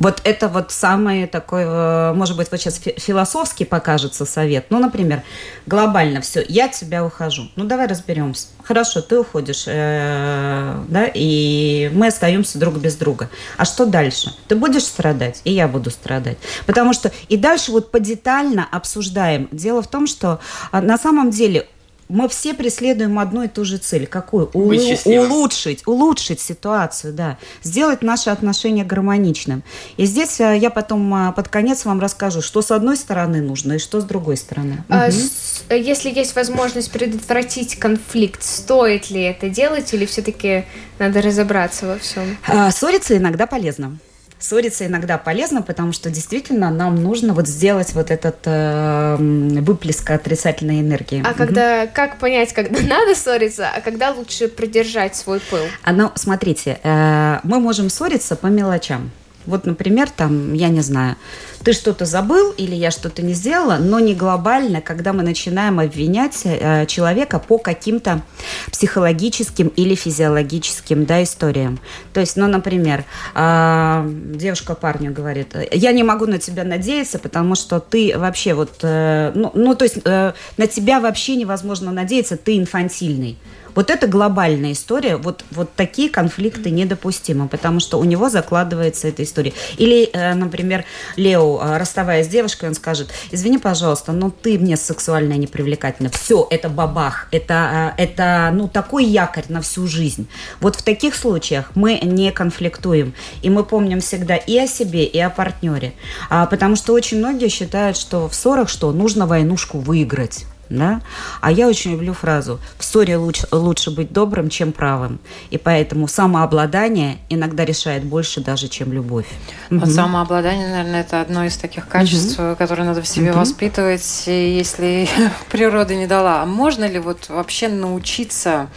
[0.00, 4.64] Вот это вот самый такой, э, может быть, вот сейчас фи- философский покажется совет.
[4.70, 5.22] Ну, например,
[5.66, 7.50] глобально все, я от тебя ухожу.
[7.54, 8.46] Ну, давай разберемся.
[8.64, 13.28] Хорошо, ты уходишь, э, да, и мы остаемся друг без друга.
[13.58, 14.34] А что дальше?
[14.48, 16.38] Ты будешь страдать, и я буду страдать.
[16.64, 19.50] Потому что и дальше вот подетально обсуждаем.
[19.52, 20.40] Дело в том, что
[20.72, 21.68] а, на самом деле
[22.10, 24.06] мы все преследуем одну и ту же цель.
[24.06, 24.50] Какую?
[24.80, 25.30] Счастливым.
[25.30, 27.38] улучшить, улучшить ситуацию, да.
[27.62, 29.62] Сделать наши отношения гармоничным.
[29.96, 33.74] И здесь а, я потом а, под конец вам расскажу, что с одной стороны нужно
[33.74, 34.84] и что с другой стороны.
[34.88, 40.64] А э, если есть возможность предотвратить конфликт, стоит ли это делать или все-таки
[40.98, 42.36] надо разобраться во всем?
[42.46, 43.98] А, Ссориться иногда полезно.
[44.40, 50.80] Ссориться иногда полезно, потому что действительно нам нужно вот сделать вот этот э, выплеск отрицательной
[50.80, 51.20] энергии.
[51.24, 51.36] А Мгм.
[51.36, 55.66] когда как понять, когда надо ссориться, а когда лучше придержать свой пыл?
[55.82, 59.10] А, ну, смотрите, э, мы можем ссориться по мелочам.
[59.46, 61.16] Вот, например, там, я не знаю,
[61.62, 66.40] ты что-то забыл или я что-то не сделала, но не глобально, когда мы начинаем обвинять
[66.44, 68.22] э, человека по каким-то
[68.70, 71.78] психологическим или физиологическим да, историям.
[72.12, 77.54] То есть, ну, например, а, девушка парню говорит, я не могу на тебя надеяться, потому
[77.54, 82.36] что ты вообще вот, э, ну, ну, то есть э, на тебя вообще невозможно надеяться,
[82.36, 83.38] ты инфантильный.
[83.74, 89.22] Вот это глобальная история, вот, вот такие конфликты недопустимы, потому что у него закладывается эта
[89.22, 89.52] история.
[89.76, 90.84] Или, э, например,
[91.16, 96.10] Лео, э, расставаясь с девушкой, он скажет, извини, пожалуйста, но ты мне сексуально не привлекательна.
[96.10, 100.28] Все, это бабах, это, э, это ну, такой якорь на всю жизнь.
[100.60, 105.18] Вот в таких случаях мы не конфликтуем, и мы помним всегда и о себе, и
[105.18, 105.92] о партнере.
[106.28, 111.00] А, потому что очень многие считают, что в ссорах что нужно войнушку выиграть да?
[111.40, 115.18] А я очень люблю фразу «в ссоре лучше, лучше быть добрым, чем правым».
[115.50, 119.26] И поэтому самообладание иногда решает больше даже, чем любовь.
[119.68, 119.90] Вот Мгм.
[119.90, 123.40] самообладание, наверное, это одно из таких качеств, которые надо в себе Мгм.
[123.40, 125.08] воспитывать, если
[125.50, 126.42] природа не дала.
[126.42, 128.68] А можно ли вот вообще научиться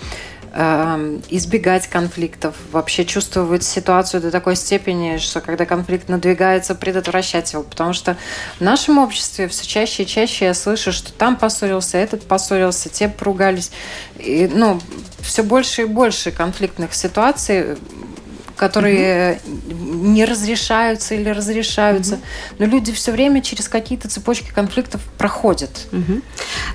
[0.54, 7.64] избегать конфликтов, вообще чувствовать ситуацию до такой степени, что когда конфликт надвигается, предотвращать его.
[7.64, 8.18] Потому что
[8.60, 13.10] в нашем обществе все чаще и чаще я слышу, что там поссорился, этот поссорился, те
[13.10, 13.72] поругались.
[14.20, 14.80] И, ну,
[15.22, 17.78] все больше и больше конфликтных ситуаций,
[18.56, 22.20] которые не разрешаются или разрешаются.
[22.60, 25.88] Но люди все время через какие-то цепочки конфликтов проходят.
[25.92, 26.22] Мгм.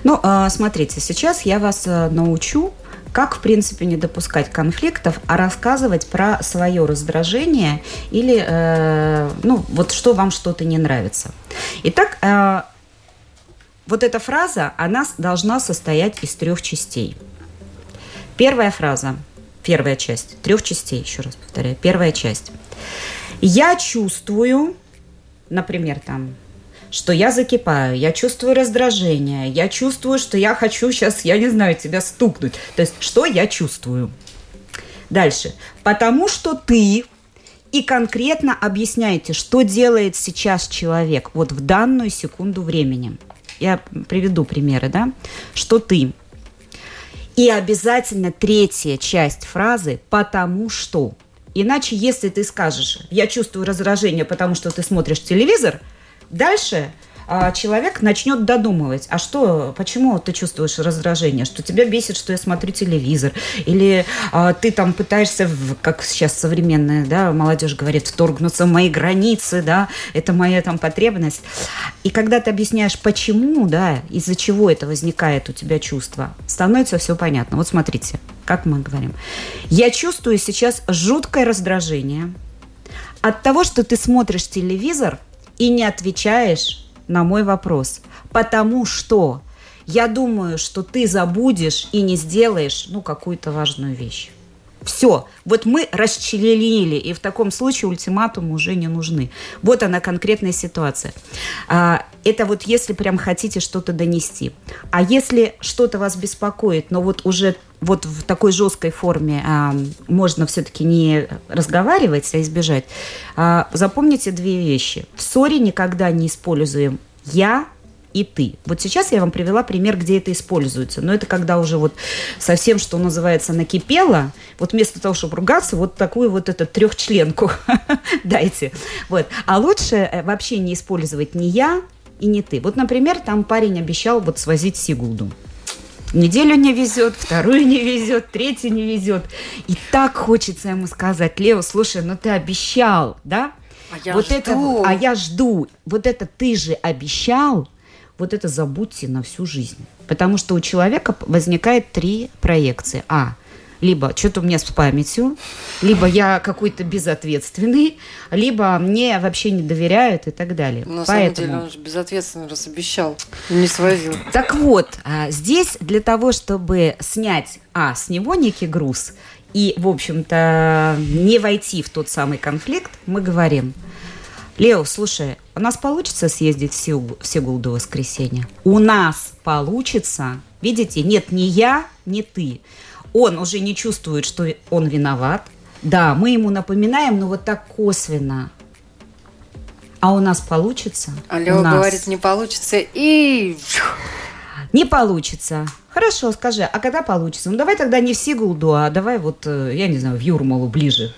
[0.03, 2.73] Ну, а, смотрите, сейчас я вас а, научу,
[3.19, 9.91] как, в принципе, не допускать конфликтов, а рассказывать про свое раздражение или, э, ну, вот
[9.91, 11.33] что вам что-то не нравится.
[11.83, 12.63] Итак, э,
[13.89, 17.17] вот эта фраза, она должна состоять из трех частей.
[18.37, 19.17] Первая фраза,
[19.65, 22.53] первая часть, трех частей, еще раз повторяю, первая часть.
[23.41, 24.77] Я чувствую,
[25.51, 26.37] например, там,
[26.91, 31.75] что я закипаю, я чувствую раздражение, я чувствую, что я хочу сейчас, я не знаю,
[31.75, 32.55] тебя стукнуть.
[32.77, 34.11] То есть, что я чувствую?
[35.11, 35.55] Дальше.
[35.83, 37.05] Потому что ты
[37.73, 43.19] и конкретно объясняете, что делает сейчас человек вот в данную секунду времени.
[43.61, 45.13] Я приведу примеры, да?
[45.55, 46.13] Что ты.
[47.37, 51.15] И обязательно третья часть фразы «потому что».
[51.55, 55.81] Иначе, если ты скажешь «я чувствую раздражение, потому что ты смотришь телевизор»,
[56.31, 56.91] дальше
[57.31, 62.39] а, человек начнет додумывать, а что, почему ты чувствуешь раздражение, что тебя бесит, что я
[62.39, 63.33] смотрю телевизор,
[63.67, 68.89] или а, ты там пытаешься, в- как сейчас современная да, молодежь говорит, вторгнуться в мои
[68.89, 71.43] границы, да, это моя там потребность.
[72.03, 77.15] И когда ты объясняешь, почему, да, из-за чего это возникает у тебя чувство, становится все
[77.15, 77.59] понятно.
[77.59, 79.13] Вот смотрите, как мы говорим.
[79.69, 82.33] Я чувствую сейчас жуткое раздражение
[83.21, 85.19] от того, что ты смотришь телевизор
[85.59, 88.01] и не отвечаешь на мой вопрос.
[88.31, 89.43] Потому что
[89.87, 94.31] я думаю, что ты забудешь и не сделаешь, ну, какую-то важную вещь.
[94.83, 99.31] Все, вот мы расчленили, и в таком случае ультиматумы уже не нужны.
[99.63, 101.13] Вот она конкретная ситуация.
[101.69, 104.53] А, это вот если прям хотите что-то донести.
[104.91, 109.75] А если что-то вас беспокоит, но вот уже вот в такой жесткой форме а,
[110.07, 112.85] можно все-таки не разговаривать, а избежать,
[113.37, 115.07] а, запомните две вещи.
[115.15, 117.67] В ссоре никогда не используем Я
[118.13, 118.55] и ты.
[118.65, 121.03] Вот сейчас я вам привела пример, где это используется.
[121.03, 121.93] Но это когда уже вот
[122.39, 124.33] совсем, что называется, накипело.
[124.59, 127.51] Вот вместо того, чтобы ругаться, вот такую вот эту трехчленку
[128.25, 128.73] дайте.
[129.09, 129.27] Вот.
[129.47, 131.83] А лучше э, вообще не использовать ни я
[132.21, 132.61] и не ты.
[132.61, 135.31] Вот, например, там парень обещал вот свозить Сигулду.
[136.15, 139.25] Неделю не везет, вторую не везет, третью не везет.
[139.67, 143.53] И так хочется ему сказать, Лео, слушай, ну ты обещал, да?
[143.91, 144.35] А я вот жду.
[144.35, 145.67] это, а я жду.
[145.85, 147.69] Вот это ты же обещал,
[148.19, 149.85] вот это забудьте на всю жизнь.
[150.07, 153.05] Потому что у человека возникает три проекции.
[153.09, 153.35] А,
[153.81, 155.37] либо что-то у меня с памятью,
[155.83, 157.99] либо я какой-то безответственный,
[158.31, 160.85] либо мне вообще не доверяют и так далее.
[160.85, 161.07] На Поэтому...
[161.07, 163.17] самом деле он же безответственно раз обещал
[163.51, 164.15] и не свозил.
[164.33, 169.13] Так вот, а, здесь для того, чтобы снять, а, с него некий груз,
[169.55, 173.73] и, в общем-то, не войти в тот самый конфликт, мы говорим,
[174.59, 178.49] Лео, слушай, у нас получится съездить в Сеул до воскресенья?
[178.65, 180.41] У нас получится.
[180.61, 182.61] Видите, нет ни я, ни ты.
[183.13, 185.47] Он уже не чувствует, что он виноват.
[185.83, 188.51] Да, мы ему напоминаем, но вот так косвенно.
[190.01, 191.13] А у нас получится?
[191.29, 191.75] А Лео нас.
[191.75, 193.57] говорит, не получится, и...
[194.73, 195.67] Не получится.
[195.89, 197.51] Хорошо, скажи, а когда получится?
[197.51, 200.67] Ну, давай тогда не в Сигулду, а давай вот, э, я не знаю, в Юрмалу
[200.67, 201.15] ближе.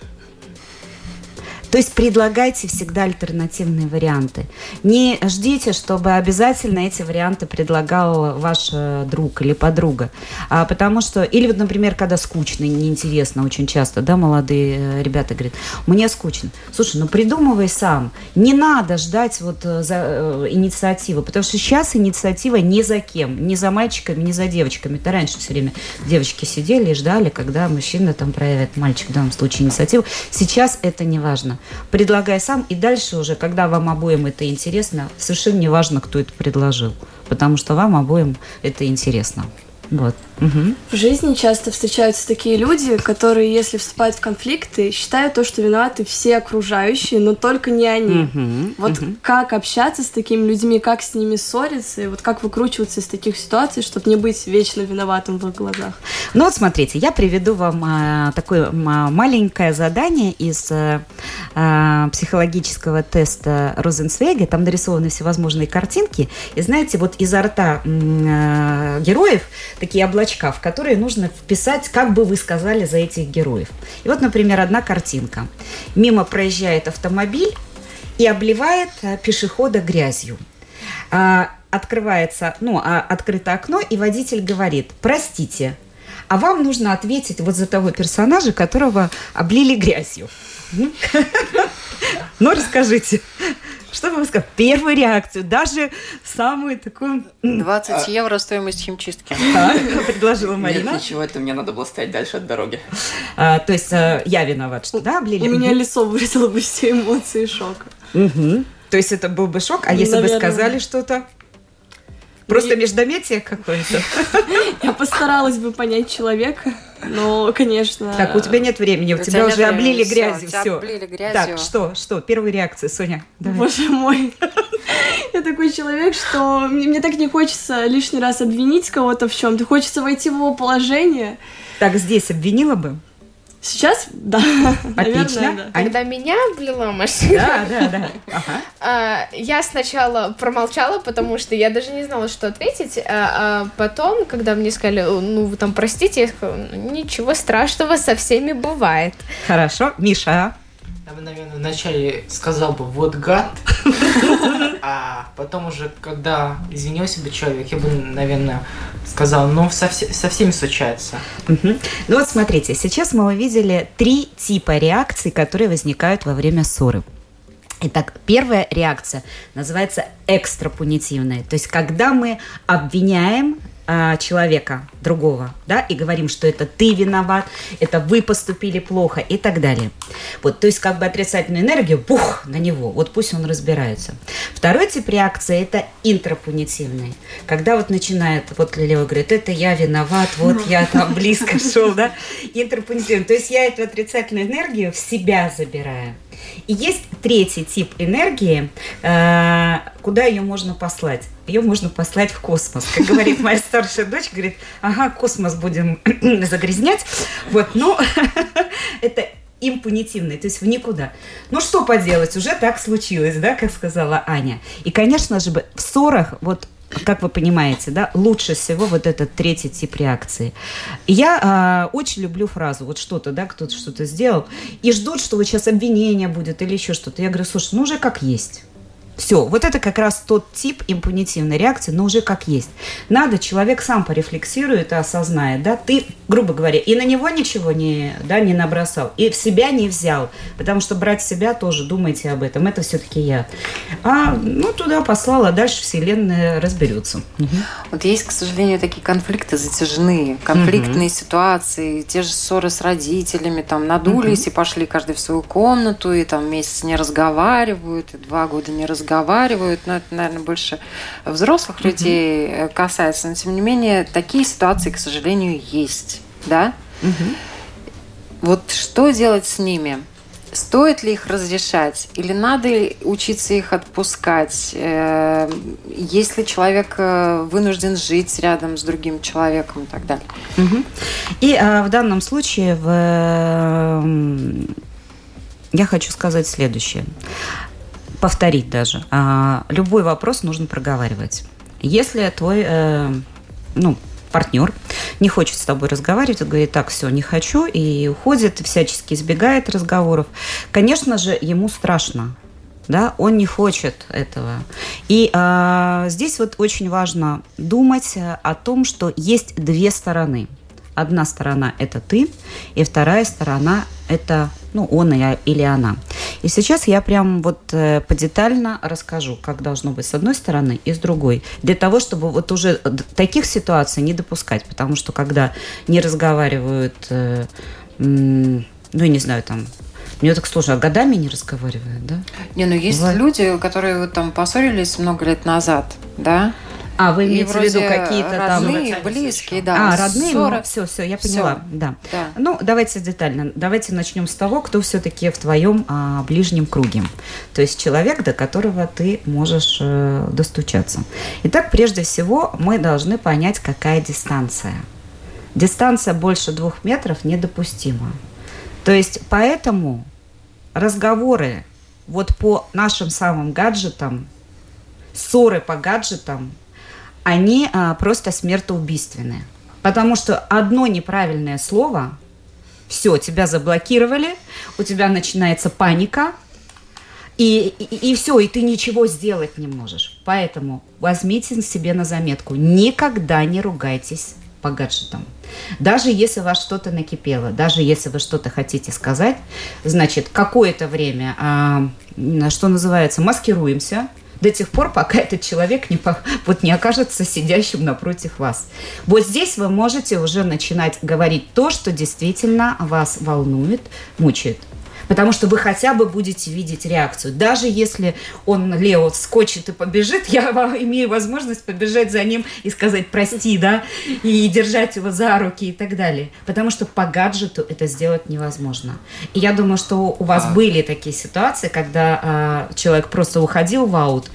[1.71, 4.47] То есть предлагайте всегда альтернативные варианты.
[4.83, 10.11] Не ждите, чтобы обязательно эти варианты предлагал ваш э, друг или подруга.
[10.49, 15.35] А, потому что, или вот, например, когда скучно, неинтересно очень часто, да, молодые э, ребята
[15.35, 15.55] говорят,
[15.87, 16.51] мне скучно.
[16.73, 18.11] Слушай, ну придумывай сам.
[18.35, 23.47] Не надо ждать вот э, за э, инициативы, потому что сейчас инициатива не за кем,
[23.47, 24.97] не за мальчиками, не за девочками.
[24.97, 25.73] Это раньше все время
[26.07, 30.05] девочки сидели и ждали, когда мужчина там проявит, мальчик в данном случае, инициативу.
[30.33, 31.60] Сейчас это не важно.
[31.91, 36.33] Предлагай сам, и дальше уже, когда вам обоим это интересно, совершенно не важно, кто это
[36.33, 36.95] предложил,
[37.29, 39.47] потому что вам обоим это интересно.
[39.91, 40.15] Вот.
[40.41, 40.77] Мгм.
[40.91, 46.05] В жизни часто встречаются такие люди, которые, если вступают в конфликты, считают то, что виноваты
[46.05, 48.29] все окружающие, но только не они.
[48.33, 48.75] Мгм.
[48.79, 49.19] Вот Мгм.
[49.23, 53.37] как общаться с такими людьми, как с ними ссориться, и вот как выкручиваться из таких
[53.37, 55.95] ситуаций, чтобы не быть вечно виноватым в их глазах.
[56.35, 58.83] Ну вот смотрите, я приведу вам а, такое м,
[59.15, 61.03] маленькое задание из а,
[61.55, 64.47] а, психологического теста Розенцвейга.
[64.47, 66.29] Там нарисованы всевозможные картинки.
[66.55, 69.43] И знаете, вот изо рта а, героев
[69.79, 73.69] такие облачка, в которые нужно вписать, как бы вы сказали за этих героев.
[74.05, 75.47] И вот, например, одна картинка.
[75.95, 77.55] Мимо проезжает автомобиль
[78.19, 80.39] и обливает а, пешехода грязью.
[81.11, 85.77] А, открывается, ну, а, открыто окно, и водитель говорит, простите,
[86.29, 90.29] а вам нужно ответить вот за того персонажа, которого облили грязью.
[92.39, 93.21] Ну, расскажите,
[93.93, 94.49] что бы вы сказали?
[94.57, 95.91] Первую реакцию, даже
[96.25, 97.25] самую такую...
[97.43, 99.37] м, 20 евро стоимость химчистки.
[99.57, 99.75] а,
[100.07, 100.91] предложила Нет, Марина.
[100.97, 102.81] ничего, это мне надо было стоять дальше от дороги.
[103.37, 105.49] А, то есть а, я виноват, что да, облили?
[105.49, 107.87] У меня лицо выразило бы все эмоции шока.
[108.13, 108.65] Мгм.
[108.91, 111.27] То есть это был бы шок, а если бы сказали что-то?
[112.51, 114.03] Просто междометие какое-то.
[114.83, 118.13] Я постаралась бы понять человека, но, конечно...
[118.17, 120.77] Так, у тебя нет времени, у, тебя уже облили грязью, все.
[120.77, 121.33] облили грязью.
[121.33, 123.25] Так, что, что, первая реакция, Соня?
[123.39, 124.35] Боже мой.
[125.33, 129.65] Я такой человек, что мне, мне так не хочется лишний раз обвинить кого-то в чем-то.
[129.65, 131.39] Хочется войти в его положение.
[131.79, 132.97] Так, здесь обвинила бы?
[133.61, 134.39] Сейчас, да.
[134.97, 135.41] Отлично.
[135.43, 135.71] Наверное, да.
[135.75, 138.09] Когда меня облила машина, Да, да, да.
[138.33, 138.61] Ага.
[138.81, 142.97] а, я сначала промолчала, потому что я даже не знала, что ответить.
[142.99, 143.03] А,
[143.65, 148.17] а потом, когда мне сказали, ну, вы там простите, я сказала, «Ну, ничего страшного, со
[148.17, 149.15] всеми бывает.
[149.47, 149.93] Хорошо.
[149.99, 150.55] Миша,
[151.11, 153.51] Я бы, наверное, вначале сказал бы «вот гад»,
[154.81, 158.63] а потом уже, когда извинился бы человек, я бы, наверное,
[159.05, 161.17] сказал «ну, со, все- со всеми случается».
[161.49, 167.03] Ну вот смотрите, сейчас мы увидели три типа реакций, которые возникают во время ссоры.
[167.81, 169.25] Итак, первая реакция
[169.57, 171.43] называется экстрапунитивная.
[171.43, 173.57] То есть, когда мы обвиняем
[173.93, 177.47] а, человека другого, да, и говорим, что это ты виноват,
[177.81, 179.91] это вы поступили плохо и так далее.
[180.45, 184.15] Вот, то есть, как бы отрицательную энергию, бух, на него, вот пусть он разбирается.
[184.55, 187.15] Второй тип реакции– это интрапунитивный.
[187.47, 192.13] Когда вот начинает, вот Лилева говорит, это я виноват, вот я там близко шел, да,
[192.55, 193.25] интрапунитивный.
[193.25, 196.15] То есть, я эту отрицательную энергию в себя забираю.
[196.69, 198.71] И есть третий тип энергии,
[199.03, 201.25] э, куда ее можно послать.
[201.51, 202.87] Ее можно послать в космос.
[202.95, 206.01] Как говорит моя старшая дочь, говорит, ага, космос будем
[206.47, 207.05] загрязнять.
[207.51, 207.99] Вот, но
[209.01, 209.27] это
[209.61, 211.13] импунитивный, то есть в никуда.
[211.51, 214.61] Ну что поделать, уже так случилось, да, как сказала Аня.
[214.85, 216.69] И, конечно же, в ссорах вот
[217.05, 220.53] как вы понимаете, да, лучше всего вот этот третий тип реакции.
[221.07, 224.47] Я э, очень люблю фразу, вот что-то, да, кто-то что-то сделал,
[224.83, 227.23] и ждут, что вот сейчас обвинение будет или еще что-то.
[227.23, 228.65] Я говорю, слушай, ну уже как есть.
[229.21, 232.71] Все, вот это как раз тот тип импунитивной реакции, но уже как есть.
[233.11, 238.15] Надо, человек сам порефлексирует и осознает, да, ты, грубо говоря, и на него ничего не,
[238.25, 242.43] да, не набросал, и в себя не взял, потому что брать себя тоже, думайте об
[242.43, 243.47] этом, это все-таки я.
[244.03, 247.19] А, ну, туда послала, а дальше вселенная разберется.
[247.39, 247.49] Угу.
[247.91, 251.15] Вот есть, к сожалению, такие конфликты затяжные, конфликтные угу.
[251.15, 254.51] ситуации, те же ссоры с родителями, там, надулись угу.
[254.51, 258.87] и пошли каждый в свою комнату, и там месяц не разговаривают, и два года не
[258.87, 260.79] разговаривают, разговаривают, но это, наверное, больше
[261.25, 262.73] взрослых людей mm-hmm.
[262.73, 263.29] касается.
[263.29, 266.21] Но, тем не менее, такие ситуации, к сожалению, есть.
[266.47, 266.73] Да?
[267.03, 267.37] Mm-hmm.
[268.43, 269.99] Вот что делать с ними?
[270.53, 272.09] Стоит ли их разрешать?
[272.15, 272.69] Или надо
[273.03, 274.73] учиться их отпускать?
[274.75, 275.49] Э,
[275.87, 280.27] если человек э, вынужден жить рядом с другим человеком и так далее?
[280.59, 280.85] Угу.
[281.41, 284.05] И а, в данном случае в,
[285.73, 287.05] я хочу сказать следующее
[288.21, 289.05] повторить даже.
[289.11, 291.45] А, любой вопрос нужно проговаривать.
[291.81, 293.15] Если твой, э,
[293.75, 293.97] ну,
[294.33, 294.73] партнер
[295.19, 300.27] не хочет с тобой разговаривать, говорит, так, все, не хочу, и уходит, всячески избегает разговоров,
[300.71, 302.37] конечно же, ему страшно,
[302.87, 304.63] да, он не хочет этого.
[305.09, 310.49] И э, здесь вот очень важно думать о том, что есть две стороны–
[311.01, 312.29] Одна сторона– это ты,
[312.75, 315.97] и вторая сторона– это ну, он или она.
[316.43, 320.93] И сейчас я прям вот э, подетально расскажу, как должно быть с одной стороны и
[320.93, 322.81] с другой, для того, чтобы вот уже
[323.15, 325.53] таких ситуаций не допускать, потому что когда
[325.89, 327.47] не разговаривают, э,
[327.99, 329.67] ну, я не знаю, там,
[330.21, 332.17] мне так сложно, а годами не разговаривают, да?
[332.55, 333.19] Не, ну есть Бывает.
[333.19, 336.53] люди, которые вот там поссорились много лет назад, да,
[337.01, 338.65] а, вы имеете в виду какие-то там...
[338.65, 339.95] Родные, близкие, да.
[339.95, 340.53] А, родные, 40...
[340.53, 341.79] ну, все, все, я поняла, все.
[341.79, 341.95] Да.
[342.13, 342.27] да.
[342.37, 343.53] Ну, давайте детально.
[343.55, 347.03] Давайте начнем с того, кто все-таки в твоем а, ближнем круге.
[347.55, 351.03] То есть человек, до которого ты можешь э, достучаться.
[351.45, 354.75] Итак, прежде всего, мы должны понять, какая дистанция.
[355.55, 358.13] Дистанция больше двух метров недопустима.
[358.85, 360.05] То есть, поэтому
[360.75, 361.65] разговоры
[362.07, 364.29] вот по нашим самым гаджетам,
[365.15, 366.53] ссоры по гаджетам,
[367.23, 369.43] они а, просто смертоубийственные.
[369.83, 372.19] Потому что одно неправильное слово,
[372.89, 374.35] все, тебя заблокировали,
[374.79, 376.33] у тебя начинается паника,
[377.39, 380.21] и, и, и все, и ты ничего сделать не можешь.
[380.25, 385.25] Поэтому возьмите себе на заметку, никогда не ругайтесь по гаджетам.
[385.79, 389.37] Даже если вас что-то накипело, даже если вы что-то хотите сказать,
[389.85, 391.89] значит, какое-то время, а,
[392.51, 394.09] что называется, маскируемся,
[394.41, 395.99] до тех пор, пока этот человек не,
[396.47, 398.69] вот не окажется сидящим напротив вас.
[399.07, 403.81] Вот здесь вы можете уже начинать говорить то, что действительно вас волнует,
[404.19, 404.59] мучает
[405.11, 407.35] потому что вы хотя бы будете видеть реакцию.
[407.35, 408.15] Даже если
[408.47, 410.51] он, Лео, скочит и побежит, я
[410.81, 413.83] имею возможность побежать за ним и сказать «прости», да,
[414.23, 416.31] и держать его за руки и так далее.
[416.47, 419.01] Потому что по гаджету это сделать невозможно.
[419.35, 420.55] И я думаю, что у вас а.
[420.55, 424.31] были такие ситуации, когда э, человек просто уходил в аут,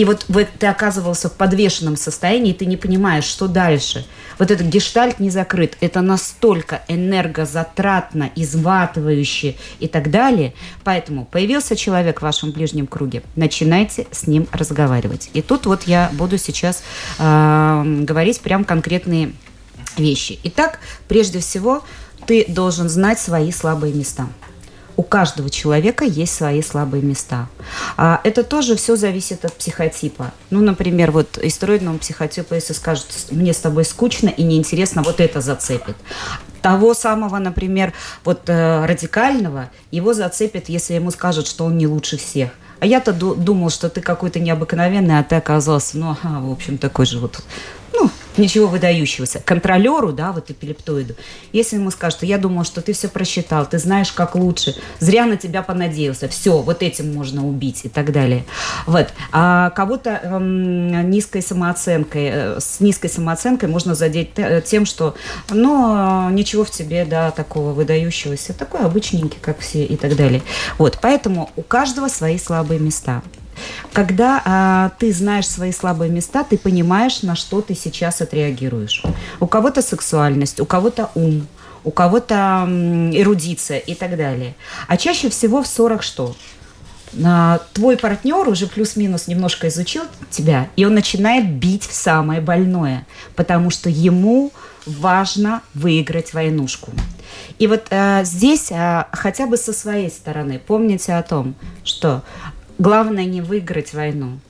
[0.00, 0.24] и вот
[0.58, 4.06] ты оказывался в подвешенном состоянии, и ты не понимаешь, что дальше.
[4.38, 5.76] Вот этот гештальт не закрыт.
[5.82, 10.54] Это настолько энергозатратно, изматывающе и так далее.
[10.84, 15.28] Поэтому появился человек в вашем ближнем круге, начинайте с ним разговаривать.
[15.34, 16.82] И тут вот я буду сейчас
[17.18, 19.34] э, говорить прям конкретные
[19.98, 20.38] вещи.
[20.44, 21.84] Итак, прежде всего,
[22.26, 24.28] ты должен знать свои слабые места
[24.96, 27.48] у каждого человека есть свои слабые места.
[27.96, 30.32] А это тоже все зависит от психотипа.
[30.50, 35.40] Ну, например, вот истроидному психотипу, если скажут, мне с тобой скучно и неинтересно, вот это
[35.40, 35.96] зацепит.
[36.62, 37.92] Того самого, например,
[38.24, 42.50] вот э, радикального, его зацепит, если ему скажут, что он не лучше всех.
[42.80, 47.04] А я-то думал, что ты какой-то необыкновенный, а ты оказался, ну, ага, в общем, такой
[47.04, 47.42] же вот
[48.36, 51.14] ничего выдающегося, контролеру, да, вот эпилептоиду,
[51.52, 55.36] если ему скажут, я думал, что ты все просчитал, ты знаешь, как лучше, зря на
[55.36, 58.44] тебя понадеялся, все, вот этим можно убить и так далее.
[58.86, 59.08] Вот.
[59.32, 64.30] А кого-то эм, низкой самооценкой, э, с низкой самооценкой можно задеть
[64.64, 65.14] тем, что,
[65.48, 70.42] ну, ничего в тебе, да, такого выдающегося, такой обычненький, как все и так далее.
[70.78, 73.22] Вот, поэтому у каждого свои слабые места.
[73.92, 79.02] Когда а, ты знаешь свои слабые места, ты понимаешь, на что ты сейчас отреагируешь.
[79.40, 81.46] У кого-то сексуальность, у кого-то ум,
[81.84, 82.66] у кого-то
[83.12, 84.54] эрудиция и так далее.
[84.86, 86.36] А чаще всего в 40 что?
[87.72, 93.04] твой партнер уже плюс-минус немножко изучил тебя, и он начинает бить в самое больное,
[93.34, 94.52] потому что ему
[94.86, 96.92] важно выиграть войнушку.
[97.58, 101.54] И вот э, здесь э, хотя бы со своей стороны помните о том,
[101.84, 102.22] что
[102.80, 104.40] главное не выиграть войну,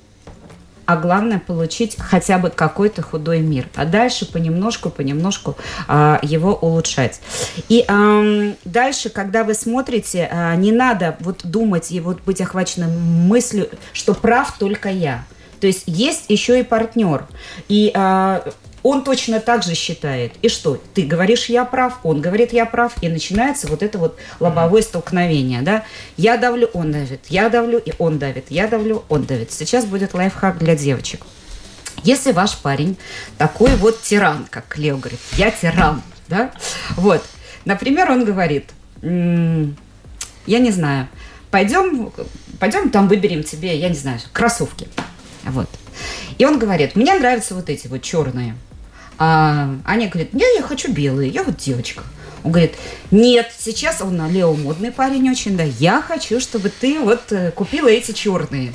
[0.87, 5.57] а главное получить хотя бы какой-то худой мир, а дальше понемножку, понемножку
[5.89, 7.20] а, его улучшать.
[7.68, 12.91] И а, дальше, когда вы смотрите, а, не надо вот думать и вот быть охваченным
[13.28, 15.24] мыслью, что прав только я.
[15.61, 17.26] То есть есть еще и партнер.
[17.68, 18.43] И а,
[18.83, 20.33] он точно так же считает.
[20.43, 20.81] И что?
[20.95, 25.62] Ты говоришь, я прав, он говорит, я прав, и начинается вот это вот лобовое столкновение,
[25.62, 25.85] да?
[26.16, 29.53] Я давлю, он давит, я давлю, и он давит, я давлю, он давит.
[29.53, 31.26] Сейчас будет лайфхак для девочек.
[32.03, 32.97] Если ваш парень
[33.37, 36.53] такой вот тиран, как Лео говорит, я тиран, да?
[36.97, 37.22] Вот.
[37.64, 38.70] Например, он говорит,
[39.03, 39.76] м-м,
[40.47, 41.09] я не знаю,
[41.51, 42.11] пойдем,
[42.59, 44.89] пойдем там выберем тебе, я не знаю, кроссовки.
[45.45, 45.68] Вот.
[46.39, 48.55] И он говорит, мне нравятся вот эти вот черные.
[49.21, 52.03] А Аня говорит, не, я хочу белые, я вот девочка.
[52.43, 52.77] Он говорит,
[53.11, 57.89] нет, сейчас он Лео модный парень очень, да, я хочу, чтобы ты вот э, купила
[57.89, 58.73] эти черные.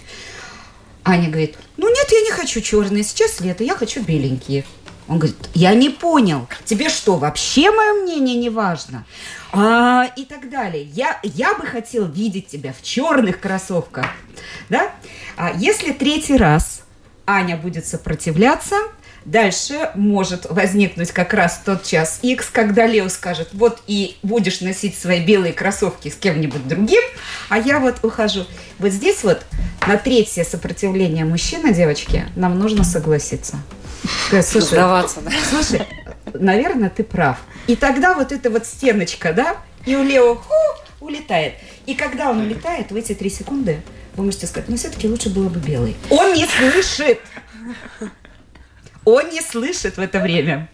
[1.03, 4.65] Аня говорит, ну нет, я не хочу черные, сейчас лето, я хочу беленькие.
[5.07, 9.03] Он говорит, я не понял, тебе что, вообще мое мнение не важно?
[9.51, 10.83] А, и так далее.
[10.83, 14.05] Я, я бы хотел видеть тебя в черных кроссовках.
[14.69, 14.91] Да?
[15.37, 16.83] А если третий раз
[17.25, 18.75] Аня будет сопротивляться,
[19.25, 24.95] Дальше может возникнуть как раз тот час X, когда Лео скажет, вот и будешь носить
[24.95, 27.01] свои белые кроссовки с кем-нибудь другим,
[27.49, 28.45] а я вот ухожу.
[28.77, 29.43] Вот здесь вот
[29.87, 33.57] на третье сопротивление мужчины, девочки, нам нужно согласиться.
[34.29, 35.31] Слушай, Сдаваться, да.
[35.49, 35.81] слушай,
[36.33, 37.37] наверное, ты прав.
[37.65, 39.57] И тогда вот эта вот стеночка, да,
[39.87, 40.53] и у Лео ху,
[41.01, 41.55] улетает.
[41.87, 43.81] И когда он улетает, в эти три секунды
[44.15, 45.95] вы можете сказать, ну все-таки лучше было бы белый.
[46.11, 47.19] Он не слышит.
[49.05, 50.69] Он не слышит в это время.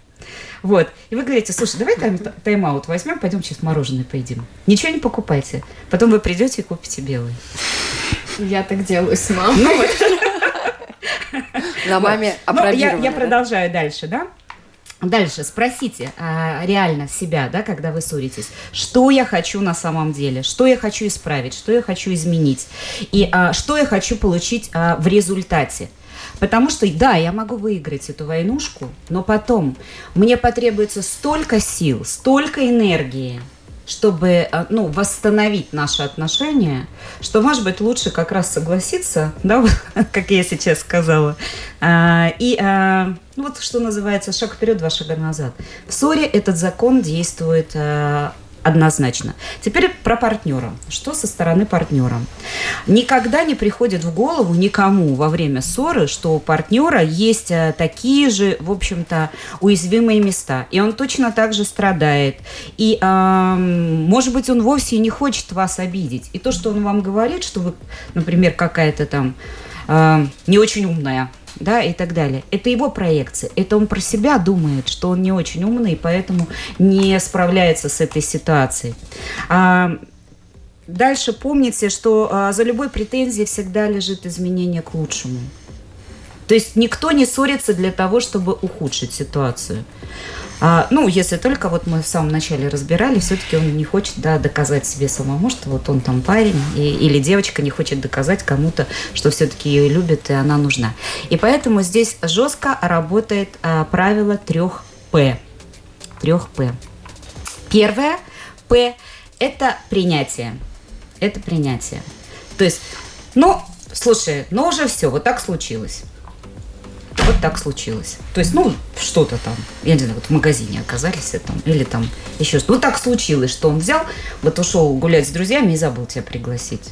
[0.63, 0.89] Вот.
[1.09, 4.45] И вы говорите, слушай, давай тайм- тайм-аут возьмем, пойдем сейчас мороженое поедим.
[4.67, 5.63] Ничего не покупайте.
[5.89, 7.33] Потом вы придете и купите белый.
[8.37, 9.57] Я так делаю с мамой.
[9.57, 11.41] Ну,
[11.87, 14.27] На маме ну, я, я продолжаю дальше, да?
[15.01, 20.43] Дальше спросите а, реально себя, да, когда вы ссоритесь, что я хочу на самом деле,
[20.43, 22.67] что я хочу исправить, что я хочу изменить,
[23.11, 25.89] и а, что я хочу получить а, в результате.
[26.41, 29.77] Потому что, да, я могу выиграть эту войнушку, но потом
[30.15, 33.39] мне потребуется столько сил, столько энергии,
[33.85, 36.87] чтобы э, ну, восстановить наши отношения,
[37.19, 39.63] что, может быть, лучше как раз согласиться, да,
[40.11, 41.37] как я сейчас сказала,
[41.79, 45.53] а, и а, ну, вот что называется шаг вперед, два шага назад.
[45.87, 48.33] В ссоре этот закон действует а,
[48.63, 49.33] Однозначно.
[49.61, 50.71] Теперь про партнера.
[50.87, 52.21] Что со стороны партнера?
[52.85, 58.29] Никогда не приходит в голову никому во время ссоры, что у партнера есть э, такие
[58.29, 59.31] же, в общем-то,
[59.61, 60.67] уязвимые места.
[60.69, 62.35] И он точно так же страдает.
[62.77, 66.29] И, э, может быть, он вовсе не хочет вас обидеть.
[66.33, 67.73] И то, что он вам говорит, что вы,
[68.13, 69.33] например, какая-то там
[69.87, 72.43] э, не очень умная, да, и так далее.
[72.51, 73.51] Это его проекция.
[73.55, 76.47] Это он про себя думает, что он не очень умный, поэтому
[76.79, 78.95] не справляется с этой ситуацией.
[79.49, 79.97] А,
[80.87, 85.39] дальше помните, что а, за любой претензией всегда лежит изменение к лучшему.
[86.47, 89.85] То есть никто не ссорится для того, чтобы ухудшить ситуацию.
[90.63, 94.37] А, ну, если только вот мы в самом начале разбирали, все-таки он не хочет да,
[94.37, 98.85] доказать себе самому, что вот он там парень, и, или девочка не хочет доказать кому-то,
[99.15, 100.93] что все-таки ее любят и она нужна.
[101.31, 105.39] И поэтому здесь жестко работает а, правило трех П.
[106.21, 106.71] Трех П.
[107.71, 108.19] Первое
[108.67, 108.95] П–
[109.39, 110.59] это принятие.
[111.19, 112.03] Это принятие.
[112.59, 112.81] То есть,
[113.33, 113.59] ну,
[113.91, 116.03] слушай, ну уже все, вот так случилось
[117.17, 118.17] вот так случилось.
[118.33, 122.09] То есть, ну, что-то там, я не знаю, вот в магазине оказались там, или там
[122.39, 122.73] еще что-то.
[122.73, 124.01] Ну, так случилось, что он взял,
[124.41, 126.89] вот ушел гулять с друзьями и забыл тебя пригласить.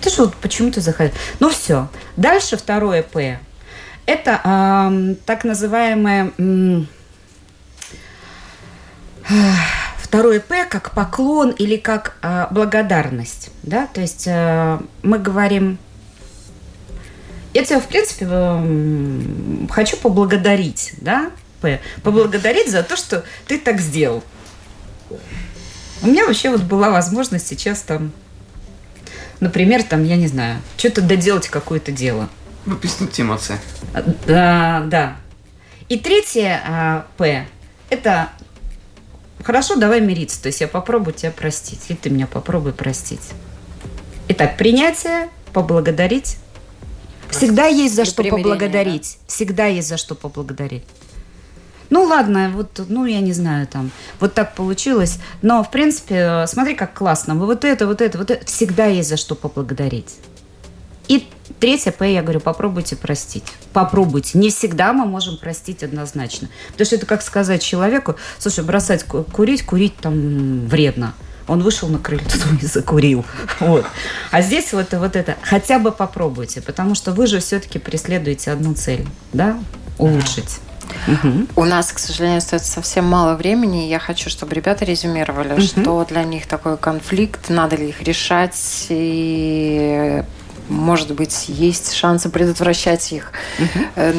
[0.00, 1.14] Ты что, почему ты заходил?
[1.40, 1.88] Ну, все.
[2.16, 3.38] Дальше второе П.
[4.06, 6.32] Это э, так называемое...
[6.38, 6.82] Э,
[9.98, 13.50] второе П как поклон или как э, благодарность.
[13.62, 13.86] Да?
[13.86, 15.78] То есть э, мы говорим
[17.52, 18.26] я тебя, в принципе,
[19.72, 21.30] хочу поблагодарить, да,
[21.60, 24.22] П, поблагодарить за то, что ты так сделал.
[26.02, 28.12] У меня вообще вот была возможность сейчас там,
[29.40, 32.28] например, там, я не знаю, что-то доделать какое-то дело.
[32.64, 33.58] Выплеснуть эмоции.
[34.26, 35.16] Да, да.
[35.88, 37.46] И третье а, П–
[37.90, 38.30] это
[39.42, 40.40] хорошо, давай мириться.
[40.40, 43.30] То есть я попробую тебя простить, и ты меня попробуй простить.
[44.28, 46.36] Итак, принятие, поблагодарить.
[47.30, 49.18] Всегда есть за что поблагодарить.
[49.26, 50.84] Всегда есть за что поблагодарить.
[51.90, 55.18] Ну ладно, вот, ну я не знаю, там, вот так получилось.
[55.42, 57.34] Но, в принципе, смотри, как классно.
[57.34, 58.46] Вот это, вот это, вот это.
[58.46, 60.14] Всегда есть за что поблагодарить.
[61.08, 61.28] И
[61.58, 63.42] третье П, я говорю, попробуйте простить.
[63.72, 64.38] Попробуйте.
[64.38, 66.48] Не всегда мы можем простить однозначно.
[66.70, 71.14] Потому что это как сказать человеку, слушай, бросать ку- курить, курить там вредно.
[71.50, 73.24] Он вышел на крыльцо и закурил.
[73.58, 73.84] Вот.
[74.30, 78.74] А здесь вот, вот это, хотя бы попробуйте, потому что вы же все-таки преследуете одну
[78.74, 79.58] цель, да,
[79.98, 80.60] улучшить.
[81.08, 81.48] Мгм.
[81.56, 83.86] У нас, к сожалению, остается совсем мало времени.
[83.86, 85.60] и Я хочу, чтобы ребята резюмировали, Мгм.
[85.62, 90.22] что для них такой конфликт, надо ли их решать, и,
[90.68, 93.32] может быть, есть шансы предотвращать их,
[93.96, 94.14] э,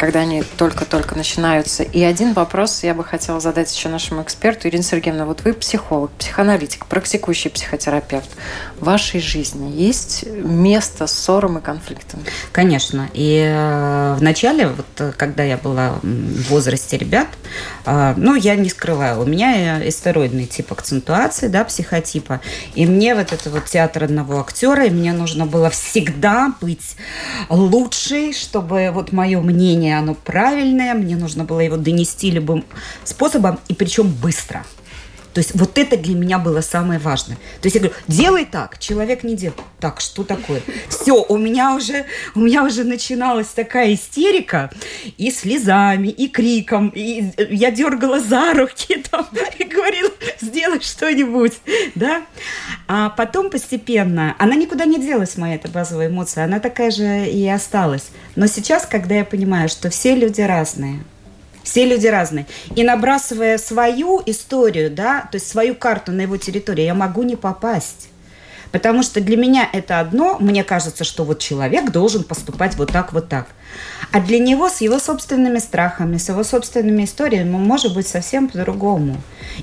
[0.00, 1.82] когда они только-только начинаются.
[1.82, 4.66] И один вопрос я бы хотела задать еще нашему эксперту.
[4.66, 8.30] Ирина Сергеевна, вот вы психолог, психоаналитик, практикующий психотерапевт.
[8.78, 12.20] В вашей жизни есть место ссорам и конфликтам?
[12.50, 13.10] Конечно.
[13.12, 17.28] И э, в начале, вот э, когда я была в возрасте ребят,
[17.84, 22.40] э, ну, я не скрываю, у меня э, истероидный тип акцентуации, да, психотипа.
[22.74, 26.96] И мне вот это вот театр одного актера, и мне нужно было всегда быть
[27.50, 32.64] лучшей, чтобы вот мое мнение, оно правильное, мне нужно было его донести любым
[33.04, 34.64] способом, и причем быстро.
[35.32, 37.36] То есть вот это для меня было самое важное.
[37.60, 39.60] То есть я говорю, делай так, человек не делает.
[39.78, 40.60] Так, что такое?
[40.88, 44.70] Все, у меня уже, у меня уже начиналась такая истерика
[45.16, 49.26] и слезами, и криком, и я дергала за руки там
[49.58, 50.10] и говорила,
[50.40, 51.58] сделай что-нибудь,
[51.94, 52.22] да.
[52.88, 57.46] А потом постепенно, она никуда не делась, моя эта базовая эмоция, она такая же и
[57.48, 58.10] осталась.
[58.36, 61.04] Но сейчас, когда я понимаю, что все люди разные,
[61.62, 62.46] все люди разные.
[62.74, 67.36] И набрасывая свою историю, да, то есть свою карту на его территории, я могу не
[67.36, 68.08] попасть.
[68.72, 73.12] Потому что для меня это одно, мне кажется, что вот человек должен поступать вот так,
[73.12, 73.48] вот так.
[74.12, 79.16] А для него с его собственными страхами, с его собственными историями может быть совсем по-другому.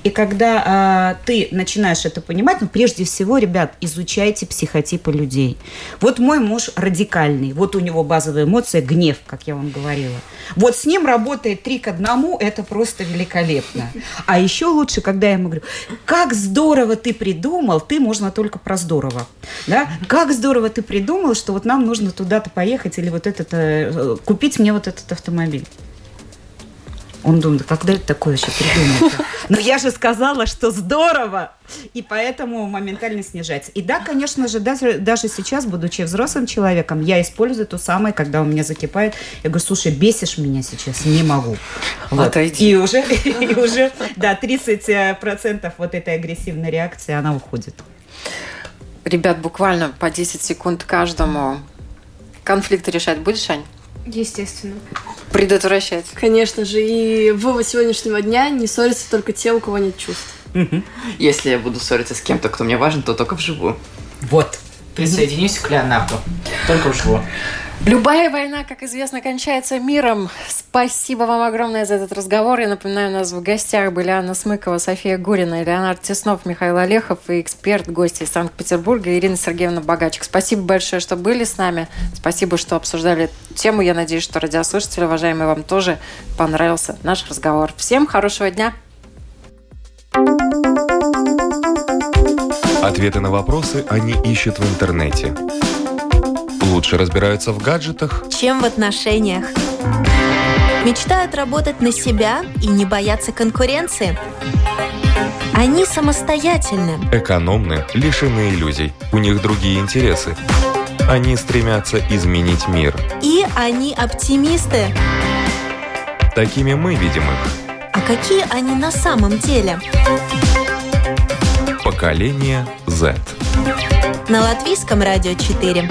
[0.03, 5.57] И когда а, ты начинаешь это понимать, ну, прежде всего, ребят, изучайте психотипы людей.
[5.99, 10.15] Вот мой муж радикальный, вот у него базовая эмоция гнев, как я вам говорила.
[10.55, 13.91] Вот с ним работает три к одному, это просто великолепно.
[14.25, 15.63] А еще лучше, когда я ему говорю,
[16.05, 19.27] как здорово ты придумал, ты можно только про здорово.
[19.67, 19.87] Да?
[20.07, 24.59] Как здорово ты придумал, что вот нам нужно туда-то поехать или вот этот, э, купить
[24.59, 25.65] мне вот этот автомобиль.
[27.23, 29.11] Он думает, когда это такое еще придумал?
[29.49, 31.53] Но я же сказала, что здорово!
[31.95, 33.71] И поэтому моментально снижается.
[33.71, 38.43] И да, конечно же, даже, даже сейчас, будучи взрослым человеком, я использую то самое, когда
[38.43, 39.15] у меня закипает.
[39.43, 41.57] Я говорю, слушай, бесишь меня сейчас, не могу.
[42.11, 42.27] Вот.
[42.27, 42.69] Отойди.
[42.69, 47.73] И уже, и уже, да, 30% вот этой агрессивной реакции, она уходит.
[49.03, 51.57] Ребят, буквально по 10 секунд каждому.
[52.43, 53.63] Конфликты решать будешь, Ань?
[54.13, 54.75] Естественно.
[55.31, 56.05] Предотвращать.
[56.13, 60.33] Конечно же, и вывод сегодняшнего дня не ссорятся только те, у кого нет чувств.
[61.19, 63.77] Если я буду ссориться с кем-то, кто мне важен, то только вживую.
[64.21, 64.59] Вот.
[64.95, 66.15] Присоединюсь к Леонарду.
[66.65, 67.23] Только вживую.
[67.85, 70.29] Любая война, как известно, кончается миром.
[70.49, 72.59] Спасибо вам огромное за этот разговор.
[72.59, 77.19] Я напоминаю, у нас в гостях были Анна Смыкова, София Гурина, Леонард Теснов, Михаил Олехов
[77.29, 80.23] и эксперт, гости из Санкт-Петербурга Ирина Сергеевна Богачик.
[80.23, 81.87] Спасибо большое, что были с нами.
[82.13, 83.81] Спасибо, что обсуждали эту тему.
[83.81, 85.97] Я надеюсь, что радиослушатели, уважаемые, вам тоже
[86.37, 87.71] понравился наш разговор.
[87.77, 88.73] Всем хорошего дня!
[92.81, 95.35] Ответы на вопросы они ищут в интернете.
[96.77, 99.45] Лучше разбираются в гаджетах, Чем в отношениях.
[100.85, 104.15] Мечтают работать на себя и не бояться конкуренции.
[105.55, 106.99] Они самостоятельны.
[107.11, 108.93] экономны, лишены иллюзий.
[109.11, 110.35] У них другие интересы.
[111.09, 112.95] Они стремятся изменить мир.
[113.23, 114.95] И они оптимисты.
[116.35, 117.69] Такими мы видим их.
[117.91, 119.79] А какие они на самом деле?
[121.83, 123.15] Поколение Z.
[124.29, 125.89] На Латвийском радио 4.